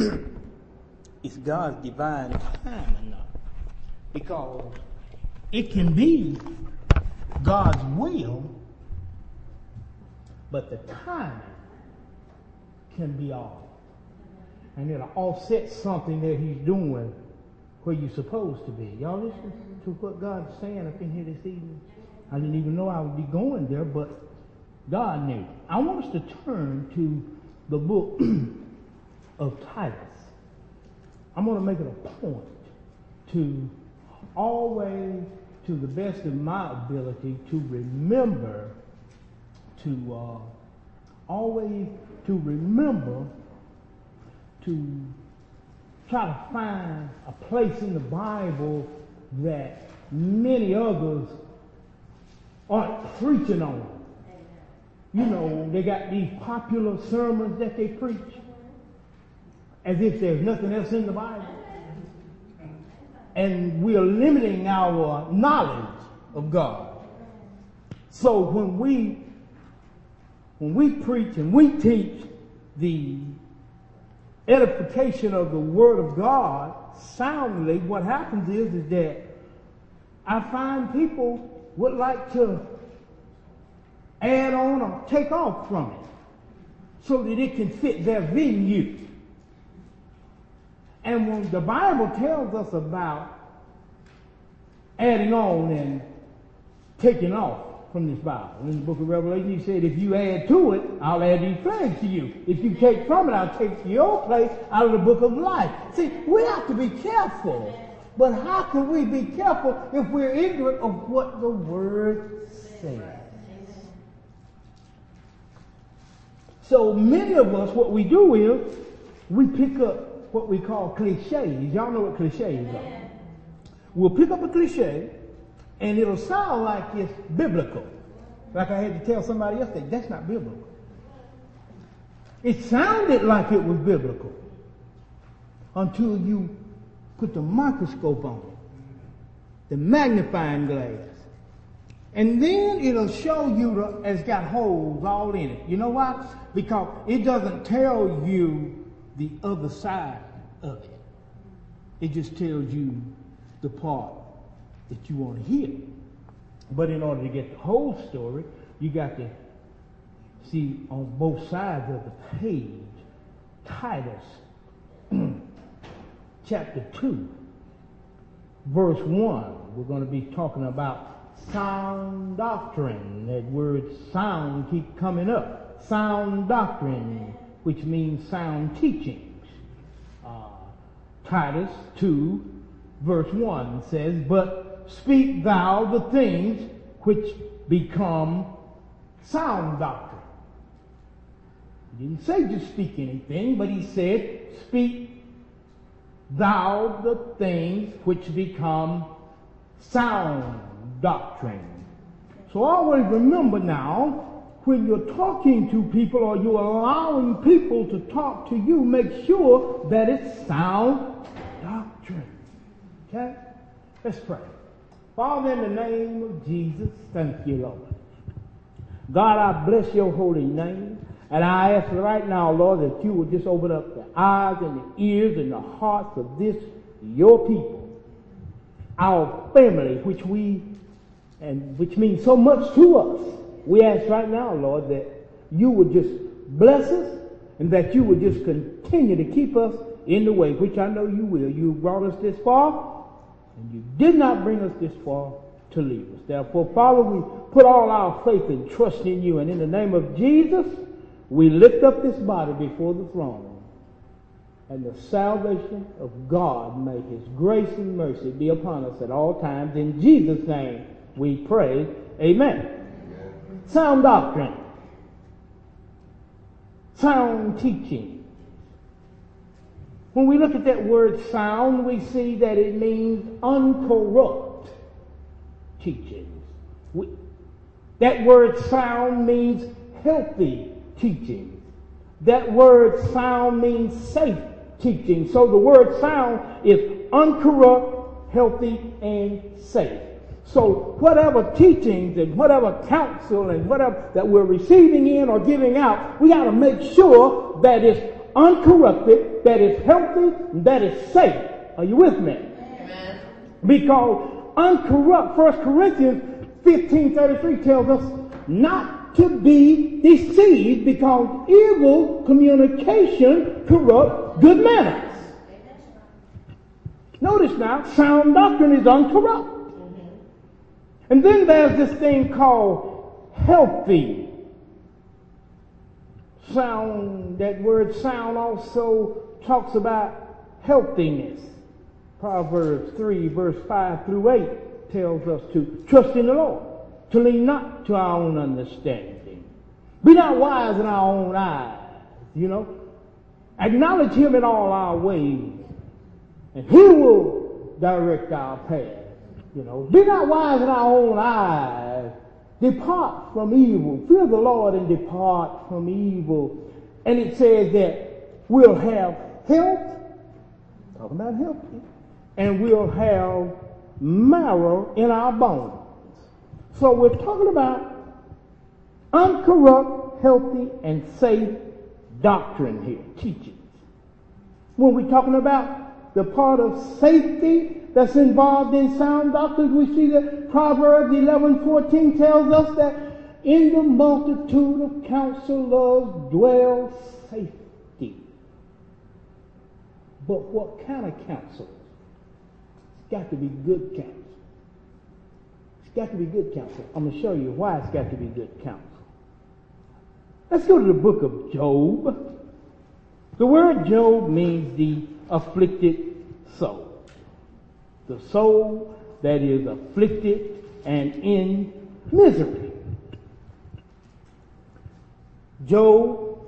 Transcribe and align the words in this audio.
it's 1.22 1.36
God's 1.38 1.82
divine 1.84 2.32
time 2.64 2.96
or 2.96 3.10
not. 3.10 3.28
Because 4.12 4.74
it 5.52 5.70
can 5.70 5.92
be 5.92 6.36
God's 7.42 7.82
will, 7.96 8.48
but 10.50 10.70
the 10.70 10.76
timing 11.04 11.40
can 12.96 13.12
be 13.12 13.32
off. 13.32 13.62
And 14.76 14.90
it'll 14.90 15.10
offset 15.14 15.70
something 15.70 16.20
that 16.22 16.38
he's 16.38 16.56
doing 16.64 17.12
where 17.82 17.94
you're 17.94 18.10
supposed 18.10 18.64
to 18.66 18.70
be. 18.72 18.96
Y'all 19.00 19.20
listen 19.20 19.52
to 19.84 19.90
what 19.92 20.20
God's 20.20 20.58
saying 20.60 20.86
up 20.86 21.00
in 21.00 21.12
here 21.12 21.24
this 21.24 21.38
evening? 21.40 21.80
I 22.32 22.36
didn't 22.36 22.58
even 22.58 22.76
know 22.76 22.88
I 22.88 23.00
would 23.00 23.16
be 23.16 23.30
going 23.32 23.68
there, 23.68 23.84
but 23.84 24.22
God 24.90 25.26
knew. 25.26 25.46
I 25.68 25.78
want 25.78 26.04
us 26.04 26.12
to 26.12 26.20
turn 26.44 26.90
to 26.94 27.38
the 27.68 27.78
book 27.78 28.20
of 29.40 29.58
Titus. 29.74 29.96
I'm 31.34 31.44
going 31.44 31.56
to 31.56 31.62
make 31.62 31.80
it 31.80 31.86
a 31.86 32.08
point 32.20 32.44
to 33.32 33.68
always, 34.36 35.24
to 35.66 35.72
the 35.74 35.86
best 35.86 36.24
of 36.24 36.34
my 36.34 36.72
ability, 36.72 37.36
to 37.50 37.62
remember, 37.68 38.70
to 39.82 40.14
uh, 40.14 41.32
always 41.32 41.86
to 42.26 42.34
remember 42.44 43.26
to 44.64 45.00
try 46.08 46.26
to 46.26 46.52
find 46.52 47.08
a 47.26 47.32
place 47.32 47.80
in 47.80 47.94
the 47.94 48.00
Bible 48.00 48.86
that 49.40 49.88
many 50.10 50.74
others 50.74 51.28
aren't 52.68 53.18
preaching 53.18 53.62
on. 53.62 53.86
You 55.14 55.26
know, 55.26 55.68
they 55.72 55.82
got 55.82 56.10
these 56.10 56.28
popular 56.42 56.98
sermons 57.08 57.58
that 57.58 57.76
they 57.76 57.88
preach 57.88 58.18
as 59.84 60.00
if 60.00 60.20
there's 60.20 60.42
nothing 60.42 60.72
else 60.72 60.92
in 60.92 61.06
the 61.06 61.12
Bible. 61.12 61.46
And 63.34 63.82
we 63.82 63.96
are 63.96 64.04
limiting 64.04 64.66
our 64.66 65.30
knowledge 65.32 66.00
of 66.34 66.50
God. 66.50 66.88
So 68.10 68.40
when 68.40 68.78
we 68.78 69.18
when 70.58 70.74
we 70.74 70.90
preach 70.90 71.36
and 71.36 71.52
we 71.54 71.70
teach 71.78 72.22
the 72.76 73.16
edification 74.46 75.32
of 75.32 75.52
the 75.52 75.58
Word 75.58 75.98
of 75.98 76.16
God 76.16 76.74
soundly, 76.98 77.78
what 77.78 78.04
happens 78.04 78.48
is, 78.48 78.74
is 78.74 78.88
that 78.90 79.22
I 80.26 80.40
find 80.50 80.92
people 80.92 81.66
would 81.76 81.94
like 81.94 82.32
to 82.34 82.60
add 84.20 84.52
on 84.52 84.82
or 84.82 85.02
take 85.08 85.32
off 85.32 85.66
from 85.68 85.92
it 85.92 86.06
so 87.06 87.22
that 87.22 87.38
it 87.38 87.56
can 87.56 87.70
fit 87.70 88.04
their 88.04 88.20
venue. 88.20 88.98
And 91.04 91.28
when 91.28 91.50
the 91.50 91.60
Bible 91.60 92.10
tells 92.18 92.54
us 92.54 92.72
about 92.72 93.38
adding 94.98 95.32
on 95.32 95.72
and 95.72 96.02
taking 96.98 97.32
off 97.32 97.92
from 97.92 98.14
this 98.14 98.22
Bible, 98.22 98.54
in 98.62 98.72
the 98.72 98.76
book 98.76 99.00
of 99.00 99.08
Revelation, 99.08 99.58
he 99.58 99.64
said, 99.64 99.82
if 99.82 99.98
you 99.98 100.14
add 100.14 100.46
to 100.48 100.72
it, 100.74 100.82
I'll 101.00 101.22
add 101.22 101.40
these 101.40 101.56
plagues 101.62 102.00
to 102.00 102.06
you. 102.06 102.32
If 102.46 102.62
you 102.62 102.74
take 102.74 103.06
from 103.06 103.28
it, 103.28 103.32
I'll 103.32 103.58
take 103.58 103.72
your 103.84 104.24
place 104.26 104.50
out 104.70 104.86
of 104.86 104.92
the 104.92 104.98
book 104.98 105.22
of 105.22 105.32
life. 105.32 105.70
See, 105.94 106.08
we 106.26 106.42
have 106.42 106.66
to 106.68 106.74
be 106.74 106.90
careful. 106.90 107.76
But 108.16 108.32
how 108.32 108.64
can 108.64 108.88
we 108.88 109.04
be 109.04 109.34
careful 109.34 109.80
if 109.94 110.06
we're 110.10 110.34
ignorant 110.34 110.80
of 110.80 111.08
what 111.08 111.40
the 111.40 111.48
Word 111.48 112.50
says? 112.80 113.00
So 116.62 116.92
many 116.92 117.34
of 117.34 117.54
us, 117.54 117.74
what 117.74 117.90
we 117.90 118.04
do 118.04 118.34
is 118.34 118.76
we 119.30 119.46
pick 119.46 119.80
up 119.80 120.09
what 120.32 120.48
we 120.48 120.58
call 120.58 120.90
cliches. 120.90 121.72
Y'all 121.74 121.90
know 121.90 122.02
what 122.02 122.16
cliches 122.16 122.66
are. 122.74 123.10
We'll 123.94 124.10
pick 124.10 124.30
up 124.30 124.42
a 124.42 124.48
cliche 124.48 125.10
and 125.80 125.98
it'll 125.98 126.16
sound 126.16 126.64
like 126.64 126.84
it's 126.94 127.12
biblical. 127.36 127.84
Like 128.54 128.70
I 128.70 128.80
had 128.80 129.00
to 129.00 129.06
tell 129.06 129.22
somebody 129.22 129.58
yesterday, 129.58 129.86
that's 129.88 130.10
not 130.10 130.28
biblical. 130.28 130.68
It 132.42 132.64
sounded 132.64 133.22
like 133.22 133.52
it 133.52 133.62
was 133.62 133.78
biblical 133.78 134.32
until 135.74 136.18
you 136.18 136.56
put 137.18 137.34
the 137.34 137.42
microscope 137.42 138.24
on 138.24 138.38
it, 138.38 139.70
the 139.70 139.76
magnifying 139.76 140.66
glass. 140.66 141.06
And 142.14 142.42
then 142.42 142.80
it'll 142.80 143.08
show 143.08 143.46
you 143.56 143.74
the, 143.74 144.10
it's 144.10 144.22
got 144.22 144.44
holes 144.44 145.04
all 145.04 145.32
in 145.34 145.50
it. 145.50 145.68
You 145.68 145.76
know 145.76 145.90
why? 145.90 146.26
Because 146.54 146.88
it 147.06 147.24
doesn't 147.24 147.64
tell 147.64 148.24
you 148.26 148.79
the 149.16 149.30
other 149.42 149.68
side 149.68 150.22
of 150.62 150.82
it. 150.84 151.00
It 152.00 152.12
just 152.12 152.36
tells 152.36 152.72
you 152.72 153.00
the 153.62 153.68
part 153.68 154.12
that 154.88 154.98
you 155.08 155.16
want 155.16 155.44
to 155.44 155.50
hear. 155.50 155.70
But 156.72 156.90
in 156.90 157.02
order 157.02 157.22
to 157.22 157.28
get 157.28 157.50
the 157.52 157.58
whole 157.58 158.00
story, 158.08 158.44
you 158.78 158.90
got 158.90 159.16
to 159.16 159.28
see 160.50 160.80
on 160.90 161.12
both 161.18 161.48
sides 161.50 161.90
of 161.90 162.04
the 162.04 162.38
page, 162.38 162.70
Titus 163.66 164.24
chapter 166.46 166.84
2, 167.00 167.28
verse 168.66 169.00
1. 169.00 169.76
We're 169.76 169.84
going 169.84 170.04
to 170.04 170.10
be 170.10 170.22
talking 170.34 170.66
about 170.66 171.10
sound 171.52 172.36
doctrine. 172.36 173.26
That 173.26 173.44
word 173.44 173.84
sound 174.12 174.70
keep 174.70 174.98
coming 174.98 175.30
up. 175.30 175.82
Sound 175.86 176.48
doctrine, 176.48 177.34
which 177.62 177.82
means 177.84 178.28
sound 178.28 178.80
teachings. 178.80 179.44
Uh, 180.24 180.48
Titus 181.28 181.70
2, 181.98 182.44
verse 183.02 183.32
1 183.32 183.82
says, 183.90 184.14
But 184.28 184.86
speak 184.88 185.44
thou 185.44 185.84
the 185.86 186.10
things 186.10 186.70
which 187.02 187.34
become 187.68 188.46
sound 189.24 189.78
doctrine. 189.78 190.22
He 191.98 192.06
didn't 192.06 192.24
say 192.24 192.44
just 192.44 192.72
speak 192.72 192.94
anything, 192.98 193.56
but 193.56 193.68
he 193.68 193.86
said, 193.94 194.40
Speak 194.68 195.22
thou 196.30 197.00
the 197.02 197.34
things 197.38 197.94
which 198.04 198.34
become 198.34 199.04
sound 199.80 200.60
doctrine. 201.00 201.84
So 202.52 202.62
always 202.62 203.04
remember 203.06 203.58
now, 203.58 204.29
when 204.64 204.86
you're 204.86 205.14
talking 205.14 205.70
to 205.70 205.82
people 205.84 206.20
or 206.20 206.36
you're 206.36 206.60
allowing 206.60 207.36
people 207.36 207.86
to 207.88 208.00
talk 208.12 208.48
to 208.50 208.56
you, 208.56 208.84
make 208.84 209.26
sure 209.26 209.86
that 209.90 210.08
it's 210.08 210.46
sound 210.46 211.26
doctrine. 211.62 212.26
Okay? 213.08 213.34
Let's 214.04 214.20
pray. 214.20 214.38
Father, 215.16 215.52
in 215.52 215.62
the 215.62 215.82
name 215.82 216.22
of 216.22 216.46
Jesus, 216.46 216.88
thank 217.12 217.46
you, 217.46 217.56
Lord. 217.56 217.80
God, 219.12 219.38
I 219.38 219.64
bless 219.64 219.92
your 219.94 220.12
holy 220.12 220.44
name. 220.44 220.98
And 221.30 221.44
I 221.44 221.72
ask 221.74 221.92
right 221.92 222.28
now, 222.28 222.50
Lord, 222.50 222.80
that 222.80 223.04
you 223.04 223.12
would 223.12 223.30
just 223.30 223.46
open 223.46 223.70
up 223.70 223.94
the 223.94 224.04
eyes 224.16 224.56
and 224.60 224.80
the 224.80 225.02
ears 225.02 225.38
and 225.38 225.52
the 225.52 225.60
hearts 225.60 226.16
of 226.16 226.38
this, 226.38 226.56
your 227.02 227.46
people, 227.46 227.88
our 228.98 229.48
family, 229.54 229.96
which 229.98 230.24
we 230.24 230.62
and 231.40 231.78
which 231.78 231.96
means 231.96 232.22
so 232.24 232.36
much 232.36 232.74
to 232.74 232.98
us. 232.98 233.39
We 233.66 233.82
ask 233.82 234.08
right 234.08 234.28
now, 234.28 234.54
Lord, 234.54 234.88
that 234.88 235.06
you 235.50 235.70
would 235.70 235.92
just 235.92 236.08
bless 236.58 236.90
us 236.90 237.18
and 237.58 237.70
that 237.70 237.94
you 237.94 238.02
would 238.04 238.20
just 238.20 238.44
continue 238.44 239.16
to 239.16 239.24
keep 239.24 239.56
us 239.56 239.74
in 240.06 240.24
the 240.24 240.32
way, 240.32 240.52
which 240.52 240.78
I 240.78 240.88
know 240.88 241.06
you 241.06 241.24
will. 241.24 241.48
You 241.50 241.72
brought 241.72 242.04
us 242.04 242.20
this 242.22 242.36
far, 242.42 243.04
and 243.56 243.72
you 243.72 243.84
did 243.98 244.16
not 244.16 244.42
bring 244.42 244.60
us 244.60 244.72
this 244.80 244.92
far 245.04 245.34
to 245.72 245.82
leave 245.82 246.12
us. 246.14 246.20
Therefore, 246.26 246.70
Father, 246.74 247.02
we 247.02 247.22
put 247.52 247.64
all 247.64 247.90
our 247.90 248.22
faith 248.24 248.48
and 248.48 248.70
trust 248.70 249.02
in 249.02 249.22
you, 249.22 249.38
and 249.38 249.50
in 249.50 249.58
the 249.58 249.66
name 249.66 249.94
of 249.94 250.16
Jesus, 250.16 250.66
we 251.28 251.50
lift 251.50 251.84
up 251.84 252.02
this 252.02 252.16
body 252.16 252.52
before 252.54 252.94
the 252.94 253.04
throne. 253.12 253.62
And 254.68 254.84
the 254.84 254.98
salvation 255.02 255.86
of 255.98 256.28
God 256.28 256.78
may 256.78 257.00
his 257.14 257.26
grace 257.36 257.72
and 257.76 257.96
mercy 257.96 258.30
be 258.30 258.48
upon 258.48 258.84
us 258.84 259.02
at 259.02 259.10
all 259.10 259.40
times. 259.40 259.76
In 259.76 260.00
Jesus' 260.00 260.46
name, 260.46 260.86
we 261.16 261.36
pray. 261.36 261.86
Amen. 262.20 262.79
Sound 263.72 264.02
doctrine. 264.02 264.56
Sound 266.94 267.60
teaching. 267.60 268.24
When 270.12 270.26
we 270.26 270.38
look 270.38 270.56
at 270.56 270.64
that 270.64 270.84
word 270.84 271.20
sound, 271.30 271.86
we 271.86 272.00
see 272.00 272.34
that 272.36 272.58
it 272.58 272.74
means 272.74 273.38
uncorrupt 273.42 274.70
teachings. 275.80 276.26
We, 276.94 277.08
that 278.00 278.24
word 278.24 278.58
sound 278.58 279.24
means 279.24 279.72
healthy 280.02 280.72
teaching. 280.98 281.62
That 282.22 282.52
word 282.52 283.00
sound 283.12 283.62
means 283.62 283.94
safe 284.12 284.38
teaching. 284.80 285.30
So 285.30 285.46
the 285.46 285.56
word 285.56 286.00
sound 286.00 286.66
is 286.66 287.06
uncorrupt, 287.12 288.32
healthy, 288.32 288.92
and 289.00 289.42
safe. 289.60 290.09
So 290.52 290.96
whatever 290.98 291.54
teachings 291.56 292.18
and 292.18 292.36
whatever 292.36 292.84
counsel 292.88 293.50
and 293.50 293.66
whatever 293.66 294.10
that 294.14 294.26
we're 294.26 294.44
receiving 294.44 295.06
in 295.06 295.28
or 295.28 295.38
giving 295.38 295.76
out, 295.76 296.20
we 296.20 296.28
got 296.30 296.44
to 296.44 296.52
make 296.52 296.82
sure 296.92 297.60
that 297.62 297.84
it's 297.84 298.18
uncorrupted, 298.34 299.44
that 299.44 299.60
it's 299.60 299.84
healthy, 299.84 300.34
and 300.52 300.66
it's 300.66 301.12
safe. 301.12 301.50
Are 301.76 301.84
you 301.84 301.96
with 301.96 302.18
me? 302.18 302.32
Amen. 302.32 303.20
Because 303.64 304.52
uncorrupt, 304.56 305.38
1 305.38 305.62
Corinthians 305.62 306.48
15.33 306.64 307.64
tells 307.64 307.88
us 307.88 308.30
not 308.48 309.14
to 309.16 309.40
be 309.40 310.00
deceived 310.02 310.84
because 310.84 311.48
evil 311.48 312.24
communication 312.26 313.66
corrupts 313.68 314.40
good 314.40 314.64
manners. 314.64 315.06
Notice 317.20 317.56
now, 317.58 317.84
sound 317.94 318.34
doctrine 318.34 318.72
is 318.74 318.86
uncorrupt. 318.86 319.59
And 321.10 321.24
then 321.24 321.46
there's 321.46 321.76
this 321.76 321.98
thing 321.98 322.32
called 322.32 323.30
healthy. 323.34 324.28
Sound, 326.52 327.38
that 327.38 327.60
word 327.60 327.94
sound 327.96 328.38
also 328.38 329.22
talks 329.44 329.74
about 329.74 330.46
healthiness. 330.62 331.40
Proverbs 332.20 332.96
3 332.96 333.28
verse 333.28 333.56
5 333.66 334.06
through 334.06 334.30
8 334.30 334.92
tells 334.92 335.26
us 335.26 335.42
to 335.52 335.84
trust 335.88 336.16
in 336.16 336.26
the 336.26 336.34
Lord, 336.34 336.62
to 337.10 337.18
lean 337.18 337.44
not 337.44 337.86
to 337.86 337.94
our 337.94 338.20
own 338.20 338.38
understanding. 338.38 339.44
Be 340.04 340.14
not 340.14 340.36
wise 340.36 340.78
in 340.78 340.86
our 340.86 341.12
own 341.12 341.34
eyes, 341.34 342.02
you 342.34 342.48
know. 342.48 342.76
Acknowledge 343.58 344.12
him 344.12 344.34
in 344.34 344.44
all 344.44 344.72
our 344.72 344.96
ways, 344.96 345.52
and 346.54 346.70
he 346.70 346.82
will 346.82 347.76
direct 347.80 348.32
our 348.32 348.56
path. 348.68 348.99
You 349.54 349.64
know, 349.64 349.88
be 349.90 350.04
not 350.04 350.28
wise 350.28 350.62
in 350.62 350.68
our 350.68 350.96
own 350.96 351.18
eyes. 351.18 352.12
Depart 352.60 353.32
from 353.32 353.54
evil. 353.54 354.04
Fear 354.06 354.26
the 354.26 354.36
Lord 354.36 354.74
and 354.74 354.88
depart 354.88 355.68
from 355.68 355.88
evil. 355.88 356.70
And 357.04 357.18
it 357.18 357.36
says 357.36 357.72
that 357.72 358.42
we'll 358.48 358.74
have 358.74 359.16
health. 359.48 359.96
Talking 360.98 361.20
about 361.20 361.34
health. 361.36 361.56
And 362.36 362.60
we'll 362.60 362.90
have 362.90 363.56
marrow 364.00 364.94
in 364.96 365.10
our 365.10 365.32
bones. 365.32 365.72
So 366.78 366.92
we're 366.92 367.16
talking 367.16 367.48
about 367.48 367.92
uncorrupt, 369.12 370.22
healthy, 370.22 370.68
and 370.84 371.02
safe 371.18 371.48
doctrine 372.20 372.84
here, 372.84 373.02
teachings. 373.16 373.56
When 374.76 374.94
we're 374.94 375.10
talking 375.10 375.34
about 375.34 376.14
the 376.14 376.24
part 376.24 376.60
of 376.60 376.98
safety 376.98 377.79
that's 377.94 378.14
involved 378.14 378.74
in 378.74 378.96
sound 378.98 379.32
doctrine. 379.32 379.74
We 379.74 379.86
see 379.94 380.10
that 380.12 380.50
Proverbs 380.50 381.14
11, 381.14 381.64
14 381.64 382.18
tells 382.18 382.52
us 382.52 382.76
that 382.76 382.94
in 383.42 383.72
the 383.72 383.82
multitude 383.82 384.82
of 384.82 385.04
counselors 385.08 386.30
dwells 386.30 386.92
safety. 387.30 388.16
But 390.28 390.42
what 390.42 390.86
kind 390.86 391.06
of 391.06 391.26
counsel? 391.26 391.68
It's 393.00 393.10
got 393.10 393.28
to 393.30 393.36
be 393.36 393.48
good 393.48 393.92
counsel. 393.96 394.14
It's 395.84 395.94
got 395.96 396.10
to 396.12 396.16
be 396.16 396.26
good 396.26 396.54
counsel. 396.54 396.88
I'm 396.94 397.04
going 397.04 397.16
to 397.16 397.22
show 397.22 397.32
you 397.32 397.50
why 397.50 397.78
it's 397.78 397.90
got 397.90 398.10
to 398.10 398.16
be 398.16 398.26
good 398.26 398.62
counsel. 398.62 398.86
Let's 400.50 400.66
go 400.66 400.78
to 400.78 400.86
the 400.86 400.92
book 400.92 401.22
of 401.22 401.52
Job. 401.52 402.38
The 403.38 403.46
word 403.46 403.86
Job 403.88 404.28
means 404.28 404.76
the 404.76 405.06
afflicted 405.30 406.24
soul 406.58 406.89
the 408.10 408.20
soul 408.30 408.92
that 409.22 409.40
is 409.40 409.66
afflicted 409.66 410.64
and 410.84 411.14
in 411.14 411.72
misery. 412.10 412.72
Job, 415.64 416.40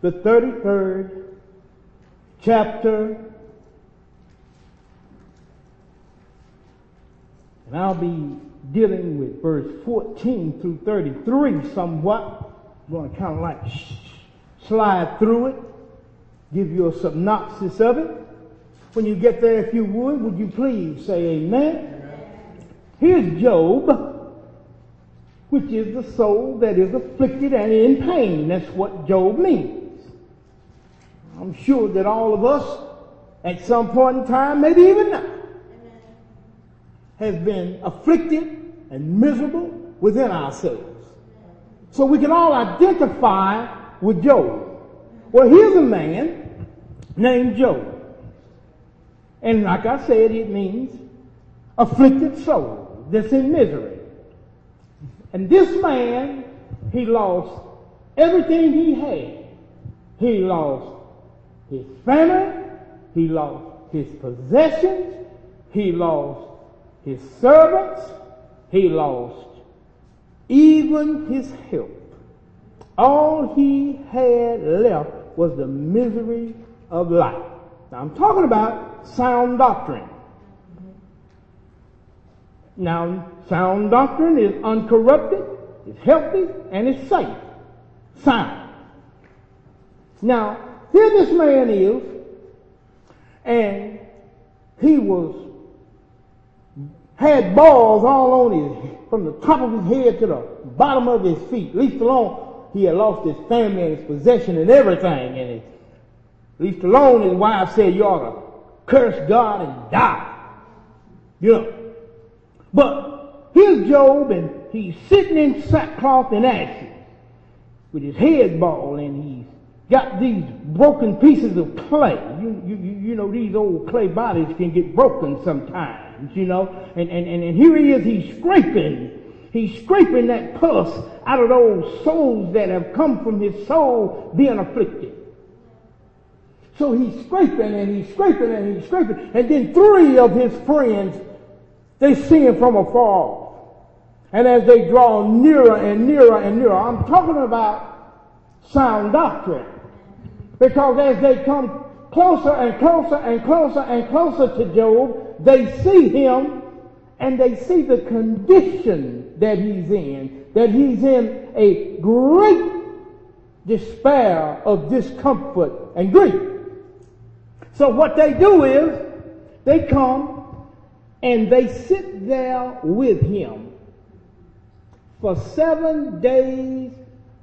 the 0.00 0.12
33rd 0.12 1.24
chapter, 2.40 3.22
and 7.66 7.76
I'll 7.76 7.94
be 7.94 8.38
dealing 8.72 9.18
with 9.18 9.42
verse 9.42 9.70
14 9.84 10.60
through 10.62 10.78
33 10.84 11.74
somewhat. 11.74 12.52
I'm 12.88 12.94
going 12.94 13.10
to 13.10 13.16
kind 13.18 13.34
of 13.34 13.40
like 13.42 13.60
slide 14.66 15.18
through 15.18 15.46
it, 15.48 15.56
give 16.54 16.70
you 16.70 16.86
a 16.86 16.98
synopsis 16.98 17.80
of 17.80 17.98
it. 17.98 18.25
When 18.96 19.04
you 19.04 19.14
get 19.14 19.42
there, 19.42 19.62
if 19.62 19.74
you 19.74 19.84
would, 19.84 20.22
would 20.22 20.38
you 20.38 20.48
please 20.48 21.04
say 21.04 21.22
amen? 21.22 22.02
Here's 22.98 23.38
Job, 23.42 24.34
which 25.50 25.70
is 25.70 25.94
the 25.94 26.12
soul 26.14 26.56
that 26.60 26.78
is 26.78 26.94
afflicted 26.94 27.52
and 27.52 27.70
in 27.70 28.00
pain. 28.00 28.48
That's 28.48 28.70
what 28.70 29.06
Job 29.06 29.38
means. 29.38 30.00
I'm 31.38 31.52
sure 31.52 31.92
that 31.92 32.06
all 32.06 32.32
of 32.32 32.42
us, 32.46 32.88
at 33.44 33.62
some 33.66 33.90
point 33.90 34.16
in 34.16 34.26
time, 34.26 34.62
maybe 34.62 34.80
even 34.80 35.10
now, 35.10 35.30
has 37.18 37.36
been 37.36 37.78
afflicted 37.82 38.44
and 38.88 39.20
miserable 39.20 39.68
within 40.00 40.30
ourselves. 40.30 41.04
So 41.90 42.06
we 42.06 42.18
can 42.18 42.32
all 42.32 42.54
identify 42.54 43.98
with 44.00 44.24
Job. 44.24 44.80
Well, 45.32 45.50
here's 45.50 45.76
a 45.76 45.82
man 45.82 46.66
named 47.14 47.58
Job. 47.58 47.92
And 49.46 49.62
like 49.62 49.86
I 49.86 50.04
said, 50.08 50.32
it 50.32 50.50
means 50.50 50.90
afflicted 51.78 52.36
soul 52.44 53.06
that's 53.12 53.32
in 53.32 53.52
misery. 53.52 54.00
And 55.32 55.48
this 55.48 55.80
man, 55.80 56.44
he 56.92 57.06
lost 57.06 57.62
everything 58.16 58.72
he 58.72 58.94
had. 58.94 59.44
He 60.18 60.38
lost 60.38 61.00
his 61.70 61.86
family, 62.04 62.70
he 63.14 63.28
lost 63.28 63.92
his 63.92 64.08
possessions, 64.14 65.14
he 65.70 65.92
lost 65.92 66.50
his 67.04 67.20
servants, 67.40 68.02
he 68.72 68.88
lost 68.88 69.60
even 70.48 71.32
his 71.32 71.52
health. 71.70 71.90
All 72.98 73.54
he 73.54 74.00
had 74.10 74.60
left 74.64 75.38
was 75.38 75.56
the 75.56 75.68
misery 75.68 76.52
of 76.90 77.12
life. 77.12 77.44
Now 77.92 78.00
I'm 78.00 78.14
talking 78.16 78.42
about 78.42 78.95
sound 79.14 79.58
doctrine. 79.58 80.08
Now, 82.76 83.30
sound 83.48 83.90
doctrine 83.90 84.38
is 84.38 84.62
uncorrupted, 84.62 85.44
it's 85.86 85.98
healthy, 86.00 86.46
and 86.70 86.88
it's 86.88 87.08
safe. 87.08 87.36
Sound. 88.22 88.70
Now, 90.20 90.58
here 90.92 91.10
this 91.10 91.32
man 91.32 91.70
is, 91.70 92.02
and 93.44 93.98
he 94.80 94.98
was, 94.98 95.50
had 97.16 97.54
balls 97.54 98.04
all 98.04 98.46
on 98.46 98.52
his, 98.52 98.90
from 99.08 99.24
the 99.24 99.32
top 99.32 99.60
of 99.60 99.84
his 99.84 99.96
head 99.96 100.18
to 100.20 100.26
the 100.26 100.46
bottom 100.76 101.08
of 101.08 101.22
his 101.22 101.38
feet, 101.50 101.74
least 101.74 102.00
alone 102.02 102.68
he 102.72 102.84
had 102.84 102.96
lost 102.96 103.26
his 103.26 103.36
family 103.48 103.82
and 103.82 103.98
his 103.98 104.06
possession 104.06 104.58
and 104.58 104.70
everything, 104.70 105.38
and 105.38 105.62
least 106.58 106.82
alone 106.84 107.22
his 107.22 107.34
wife 107.34 107.72
said, 107.74 107.94
you 107.94 108.04
ought 108.04 108.30
to 108.30 108.45
curse 108.86 109.28
God 109.28 109.62
and 109.62 109.90
die. 109.90 110.32
You 111.40 111.52
know. 111.52 111.72
But 112.72 113.50
here's 113.54 113.88
Job 113.88 114.30
and 114.30 114.50
he's 114.72 114.94
sitting 115.08 115.36
in 115.36 115.62
sackcloth 115.68 116.32
and 116.32 116.46
ashes 116.46 116.92
with 117.92 118.02
his 118.02 118.16
head 118.16 118.60
bald 118.60 119.00
and 119.00 119.24
he's 119.24 119.46
got 119.90 120.20
these 120.20 120.44
broken 120.64 121.16
pieces 121.16 121.56
of 121.56 121.76
clay. 121.88 122.14
You, 122.40 122.62
you, 122.66 122.76
you 122.76 123.14
know, 123.14 123.30
these 123.30 123.54
old 123.54 123.88
clay 123.88 124.08
bodies 124.08 124.48
can 124.56 124.72
get 124.72 124.94
broken 124.94 125.42
sometimes, 125.44 126.34
you 126.36 126.44
know. 126.44 126.68
And, 126.96 127.08
and, 127.08 127.26
and, 127.26 127.42
and 127.44 127.56
here 127.56 127.76
he 127.76 127.92
is, 127.92 128.04
he's 128.04 128.38
scraping. 128.38 129.12
He's 129.52 129.82
scraping 129.82 130.26
that 130.26 130.60
pus 130.60 130.88
out 131.26 131.40
of 131.40 131.48
those 131.48 132.04
souls 132.04 132.52
that 132.54 132.68
have 132.68 132.92
come 132.92 133.24
from 133.24 133.40
his 133.40 133.66
soul 133.66 134.32
being 134.36 134.58
afflicted. 134.58 135.15
So 136.78 136.92
he's 136.92 137.24
scraping 137.24 137.74
and 137.74 137.96
he's 137.96 138.12
scraping 138.12 138.54
and 138.54 138.76
he's 138.76 138.86
scraping. 138.86 139.30
And 139.32 139.48
then 139.48 139.72
three 139.72 140.18
of 140.18 140.34
his 140.34 140.52
friends, 140.66 141.18
they 141.98 142.14
see 142.14 142.46
him 142.46 142.58
from 142.58 142.76
afar. 142.76 143.54
And 144.32 144.46
as 144.46 144.66
they 144.66 144.88
draw 144.88 145.26
nearer 145.26 145.76
and 145.76 146.06
nearer 146.06 146.42
and 146.42 146.58
nearer, 146.58 146.76
I'm 146.76 147.04
talking 147.06 147.42
about 147.42 147.96
sound 148.68 149.12
doctrine. 149.12 149.66
Because 150.58 150.98
as 150.98 151.22
they 151.22 151.44
come 151.44 151.84
closer 152.10 152.52
and 152.52 152.78
closer 152.78 153.16
and 153.16 153.42
closer 153.44 153.80
and 153.80 154.08
closer 154.10 154.56
to 154.58 154.74
Job, 154.74 155.36
they 155.44 155.80
see 155.82 156.10
him 156.10 156.62
and 157.18 157.40
they 157.40 157.56
see 157.56 157.82
the 157.82 157.98
condition 157.98 159.38
that 159.38 159.58
he's 159.58 159.90
in, 159.90 160.44
that 160.52 160.70
he's 160.70 161.02
in 161.02 161.52
a 161.56 161.96
great 162.00 162.72
despair 163.66 164.62
of 164.66 164.90
discomfort 164.90 165.72
and 165.96 166.12
grief. 166.12 166.55
So 167.76 167.90
what 167.90 168.16
they 168.16 168.32
do 168.32 168.64
is 168.64 168.98
they 169.64 169.86
come 169.86 170.66
and 171.22 171.50
they 171.52 171.68
sit 171.68 172.26
there 172.26 172.78
with 172.82 173.20
him 173.20 173.72
for 175.20 175.36
seven 175.36 176.20
days 176.20 176.92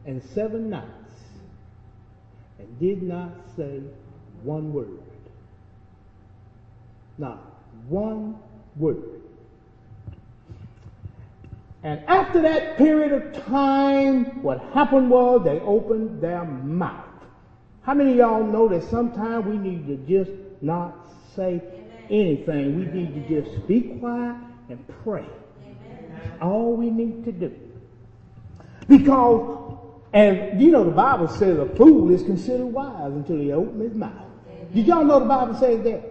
and 0.06 0.24
seven 0.34 0.70
nights. 0.70 0.90
And 2.58 2.80
did 2.80 3.04
not 3.04 3.30
say 3.56 3.82
one 4.44 4.74
word. 4.74 5.00
Not 7.18 7.40
one 7.88 8.38
word. 8.76 9.22
And 11.84 12.04
after 12.08 12.42
that 12.42 12.78
period 12.78 13.12
of 13.12 13.46
time, 13.46 14.42
what 14.42 14.60
happened 14.74 15.10
was 15.10 15.44
they 15.44 15.60
opened 15.60 16.22
their 16.22 16.46
mouth. 16.46 17.13
How 17.84 17.94
many 17.94 18.12
of 18.12 18.18
y'all 18.18 18.44
know 18.46 18.70
that 18.70 18.84
sometimes 18.84 19.46
we 19.46 19.58
need 19.58 19.88
to 19.88 19.98
just 20.08 20.32
not 20.62 20.96
say 21.36 21.62
anything? 22.10 22.80
We 22.80 22.86
need 22.86 23.28
to 23.28 23.42
just 23.42 23.68
be 23.68 23.82
quiet 24.00 24.38
and 24.70 24.86
pray. 25.04 25.26
That's 26.14 26.42
all 26.42 26.78
we 26.78 26.90
need 26.90 27.26
to 27.26 27.34
do. 27.34 27.54
Because, 28.88 29.78
and 30.14 30.62
you 30.62 30.72
know 30.72 30.86
the 30.86 30.92
Bible 30.92 31.28
says 31.28 31.60
a 31.60 31.66
fool 31.76 32.10
is 32.10 32.24
considered 32.24 32.68
wise 32.68 33.12
until 33.12 33.38
he 33.38 33.52
opens 33.52 33.90
his 33.90 33.96
mouth. 33.96 34.28
Did 34.74 34.88
y'all 34.88 35.04
know 35.04 35.20
the 35.20 35.26
Bible 35.26 35.56
says 35.56 35.84
that? 35.84 36.10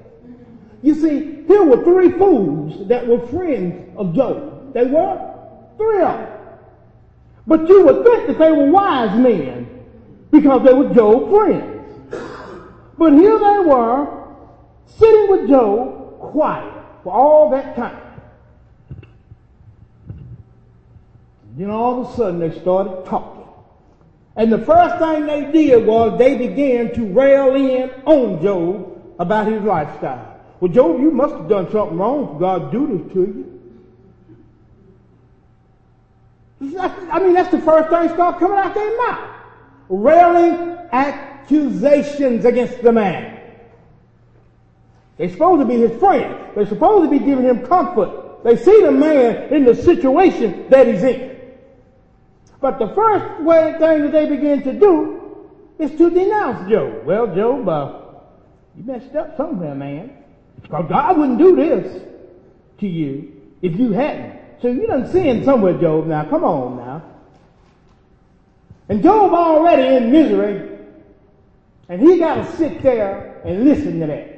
You 0.82 0.94
see, 0.94 1.44
here 1.46 1.64
were 1.64 1.82
three 1.84 2.10
fools 2.18 2.86
that 2.88 3.06
were 3.06 3.26
friends 3.28 3.96
of 3.96 4.14
Job. 4.14 4.74
They 4.74 4.84
were 4.84 5.34
three 5.78 6.02
of 6.02 6.18
them. 6.18 6.38
But 7.46 7.66
you 7.66 7.84
would 7.84 8.04
think 8.04 8.26
that 8.26 8.38
they 8.38 8.52
were 8.52 8.70
wise 8.70 9.18
men 9.18 9.61
because 10.32 10.64
they 10.64 10.72
were 10.72 10.92
Job's 10.92 11.30
friends. 11.30 11.78
But 12.98 13.12
here 13.12 13.38
they 13.38 13.58
were 13.60 14.24
sitting 14.86 15.30
with 15.30 15.48
Job 15.48 16.18
quiet 16.18 16.72
for 17.04 17.12
all 17.12 17.50
that 17.50 17.76
time. 17.76 18.00
Then 21.56 21.70
all 21.70 22.00
of 22.00 22.10
a 22.10 22.16
sudden 22.16 22.40
they 22.40 22.58
started 22.60 23.04
talking. 23.04 23.44
And 24.34 24.50
the 24.50 24.64
first 24.64 24.98
thing 24.98 25.26
they 25.26 25.52
did 25.52 25.86
was 25.86 26.18
they 26.18 26.38
began 26.38 26.94
to 26.94 27.12
rail 27.12 27.54
in 27.54 27.90
on 28.06 28.42
Job 28.42 29.14
about 29.18 29.46
his 29.46 29.62
lifestyle. 29.62 30.40
Well, 30.60 30.72
Job, 30.72 30.98
you 31.00 31.10
must 31.10 31.34
have 31.34 31.48
done 31.48 31.70
something 31.70 31.98
wrong 31.98 32.38
God 32.38 32.72
do 32.72 32.86
this 32.86 33.12
to 33.12 33.20
you. 33.20 33.48
I 36.80 37.18
mean, 37.18 37.34
that's 37.34 37.50
the 37.50 37.60
first 37.60 37.90
thing 37.90 38.06
that 38.06 38.14
started 38.14 38.38
coming 38.38 38.56
out 38.56 38.72
their 38.72 38.96
mouth. 38.96 39.31
Railing 39.94 40.78
accusations 40.90 42.46
against 42.46 42.80
the 42.80 42.92
man. 42.92 43.38
They're 45.18 45.28
supposed 45.28 45.60
to 45.60 45.66
be 45.66 45.78
his 45.78 46.00
friend. 46.00 46.34
They're 46.54 46.66
supposed 46.66 47.10
to 47.10 47.18
be 47.18 47.22
giving 47.22 47.44
him 47.44 47.66
comfort. 47.66 48.42
They 48.42 48.56
see 48.56 48.80
the 48.80 48.90
man 48.90 49.52
in 49.52 49.66
the 49.66 49.74
situation 49.74 50.70
that 50.70 50.86
he's 50.86 51.02
in. 51.02 51.38
But 52.58 52.78
the 52.78 52.88
first 52.94 53.42
way, 53.42 53.76
thing 53.78 54.02
that 54.04 54.12
they 54.12 54.26
begin 54.30 54.62
to 54.62 54.72
do 54.72 55.46
is 55.78 55.90
to 55.98 56.08
denounce 56.08 56.70
Job. 56.70 57.04
Well, 57.04 57.26
Job, 57.34 57.68
uh, 57.68 58.00
you 58.74 58.84
messed 58.84 59.14
up 59.14 59.36
somewhere, 59.36 59.74
man. 59.74 60.16
Because 60.62 60.86
God 60.88 61.18
wouldn't 61.18 61.38
do 61.38 61.54
this 61.54 62.02
to 62.78 62.86
you 62.86 63.30
if 63.60 63.78
you 63.78 63.92
hadn't. 63.92 64.40
So 64.62 64.68
you 64.68 64.86
done 64.86 65.06
sinned 65.12 65.44
somewhere, 65.44 65.78
Job. 65.78 66.06
Now, 66.06 66.24
come 66.24 66.44
on 66.44 66.76
now. 66.78 67.11
And 68.88 69.02
Job 69.02 69.32
already 69.32 69.96
in 69.96 70.12
misery, 70.12 70.78
and 71.88 72.00
he 72.00 72.18
got 72.18 72.34
to 72.36 72.56
sit 72.56 72.82
there 72.82 73.40
and 73.44 73.64
listen 73.64 74.00
to 74.00 74.06
that. 74.06 74.32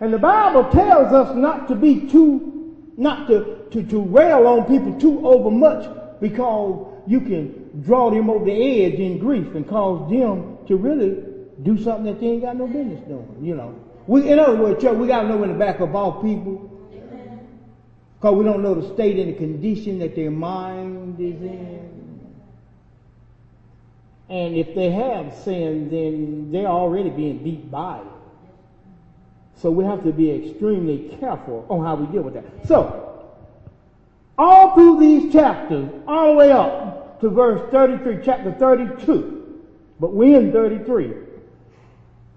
And 0.00 0.12
the 0.12 0.18
Bible 0.18 0.70
tells 0.70 1.12
us 1.12 1.36
not 1.36 1.68
to 1.68 1.76
be 1.76 2.08
too, 2.08 2.76
not 2.96 3.28
to, 3.28 3.66
to, 3.70 3.82
to 3.84 4.02
rail 4.02 4.46
on 4.46 4.64
people 4.64 4.98
too 4.98 5.26
overmuch 5.26 6.20
because 6.20 6.92
you 7.06 7.20
can 7.20 7.82
draw 7.82 8.10
them 8.10 8.30
over 8.30 8.44
the 8.44 8.84
edge 8.84 8.94
in 8.94 9.18
grief 9.18 9.54
and 9.54 9.68
cause 9.68 10.10
them 10.10 10.58
to 10.66 10.76
really 10.76 11.22
do 11.62 11.80
something 11.82 12.04
that 12.06 12.20
they 12.20 12.26
ain't 12.28 12.42
got 12.42 12.56
no 12.56 12.66
business 12.66 13.00
doing, 13.06 13.38
you 13.40 13.54
know. 13.54 13.74
We, 14.06 14.28
in 14.28 14.38
other 14.38 14.60
words, 14.60 14.82
church, 14.82 14.96
we 14.96 15.06
got 15.06 15.22
to 15.22 15.28
know 15.28 15.36
when 15.36 15.50
to 15.50 15.54
back 15.54 15.80
up 15.80 15.94
all 15.94 16.22
people. 16.22 16.68
Because 18.16 18.36
we 18.36 18.44
don't 18.44 18.62
know 18.62 18.74
the 18.74 18.94
state 18.94 19.18
and 19.18 19.34
the 19.34 19.36
condition 19.36 19.98
that 19.98 20.14
their 20.14 20.30
mind 20.30 21.20
is 21.20 21.40
in. 21.42 21.91
And 24.28 24.56
if 24.56 24.74
they 24.74 24.90
have 24.90 25.34
sinned, 25.44 25.90
then 25.90 26.50
they're 26.50 26.66
already 26.66 27.10
being 27.10 27.42
beat 27.42 27.70
by 27.70 27.98
it. 27.98 28.06
So 29.56 29.70
we 29.70 29.84
have 29.84 30.02
to 30.04 30.12
be 30.12 30.30
extremely 30.30 31.16
careful 31.20 31.66
on 31.68 31.84
how 31.84 31.94
we 31.94 32.06
deal 32.06 32.22
with 32.22 32.34
that. 32.34 32.44
So, 32.66 33.30
all 34.38 34.74
through 34.74 34.98
these 34.98 35.32
chapters, 35.32 35.88
all 36.08 36.32
the 36.32 36.38
way 36.38 36.50
up 36.50 37.20
to 37.20 37.28
verse 37.30 37.70
33, 37.70 38.24
chapter 38.24 38.52
32, 38.52 39.60
but 40.00 40.12
we're 40.12 40.40
in 40.40 40.50
33. 40.50 41.12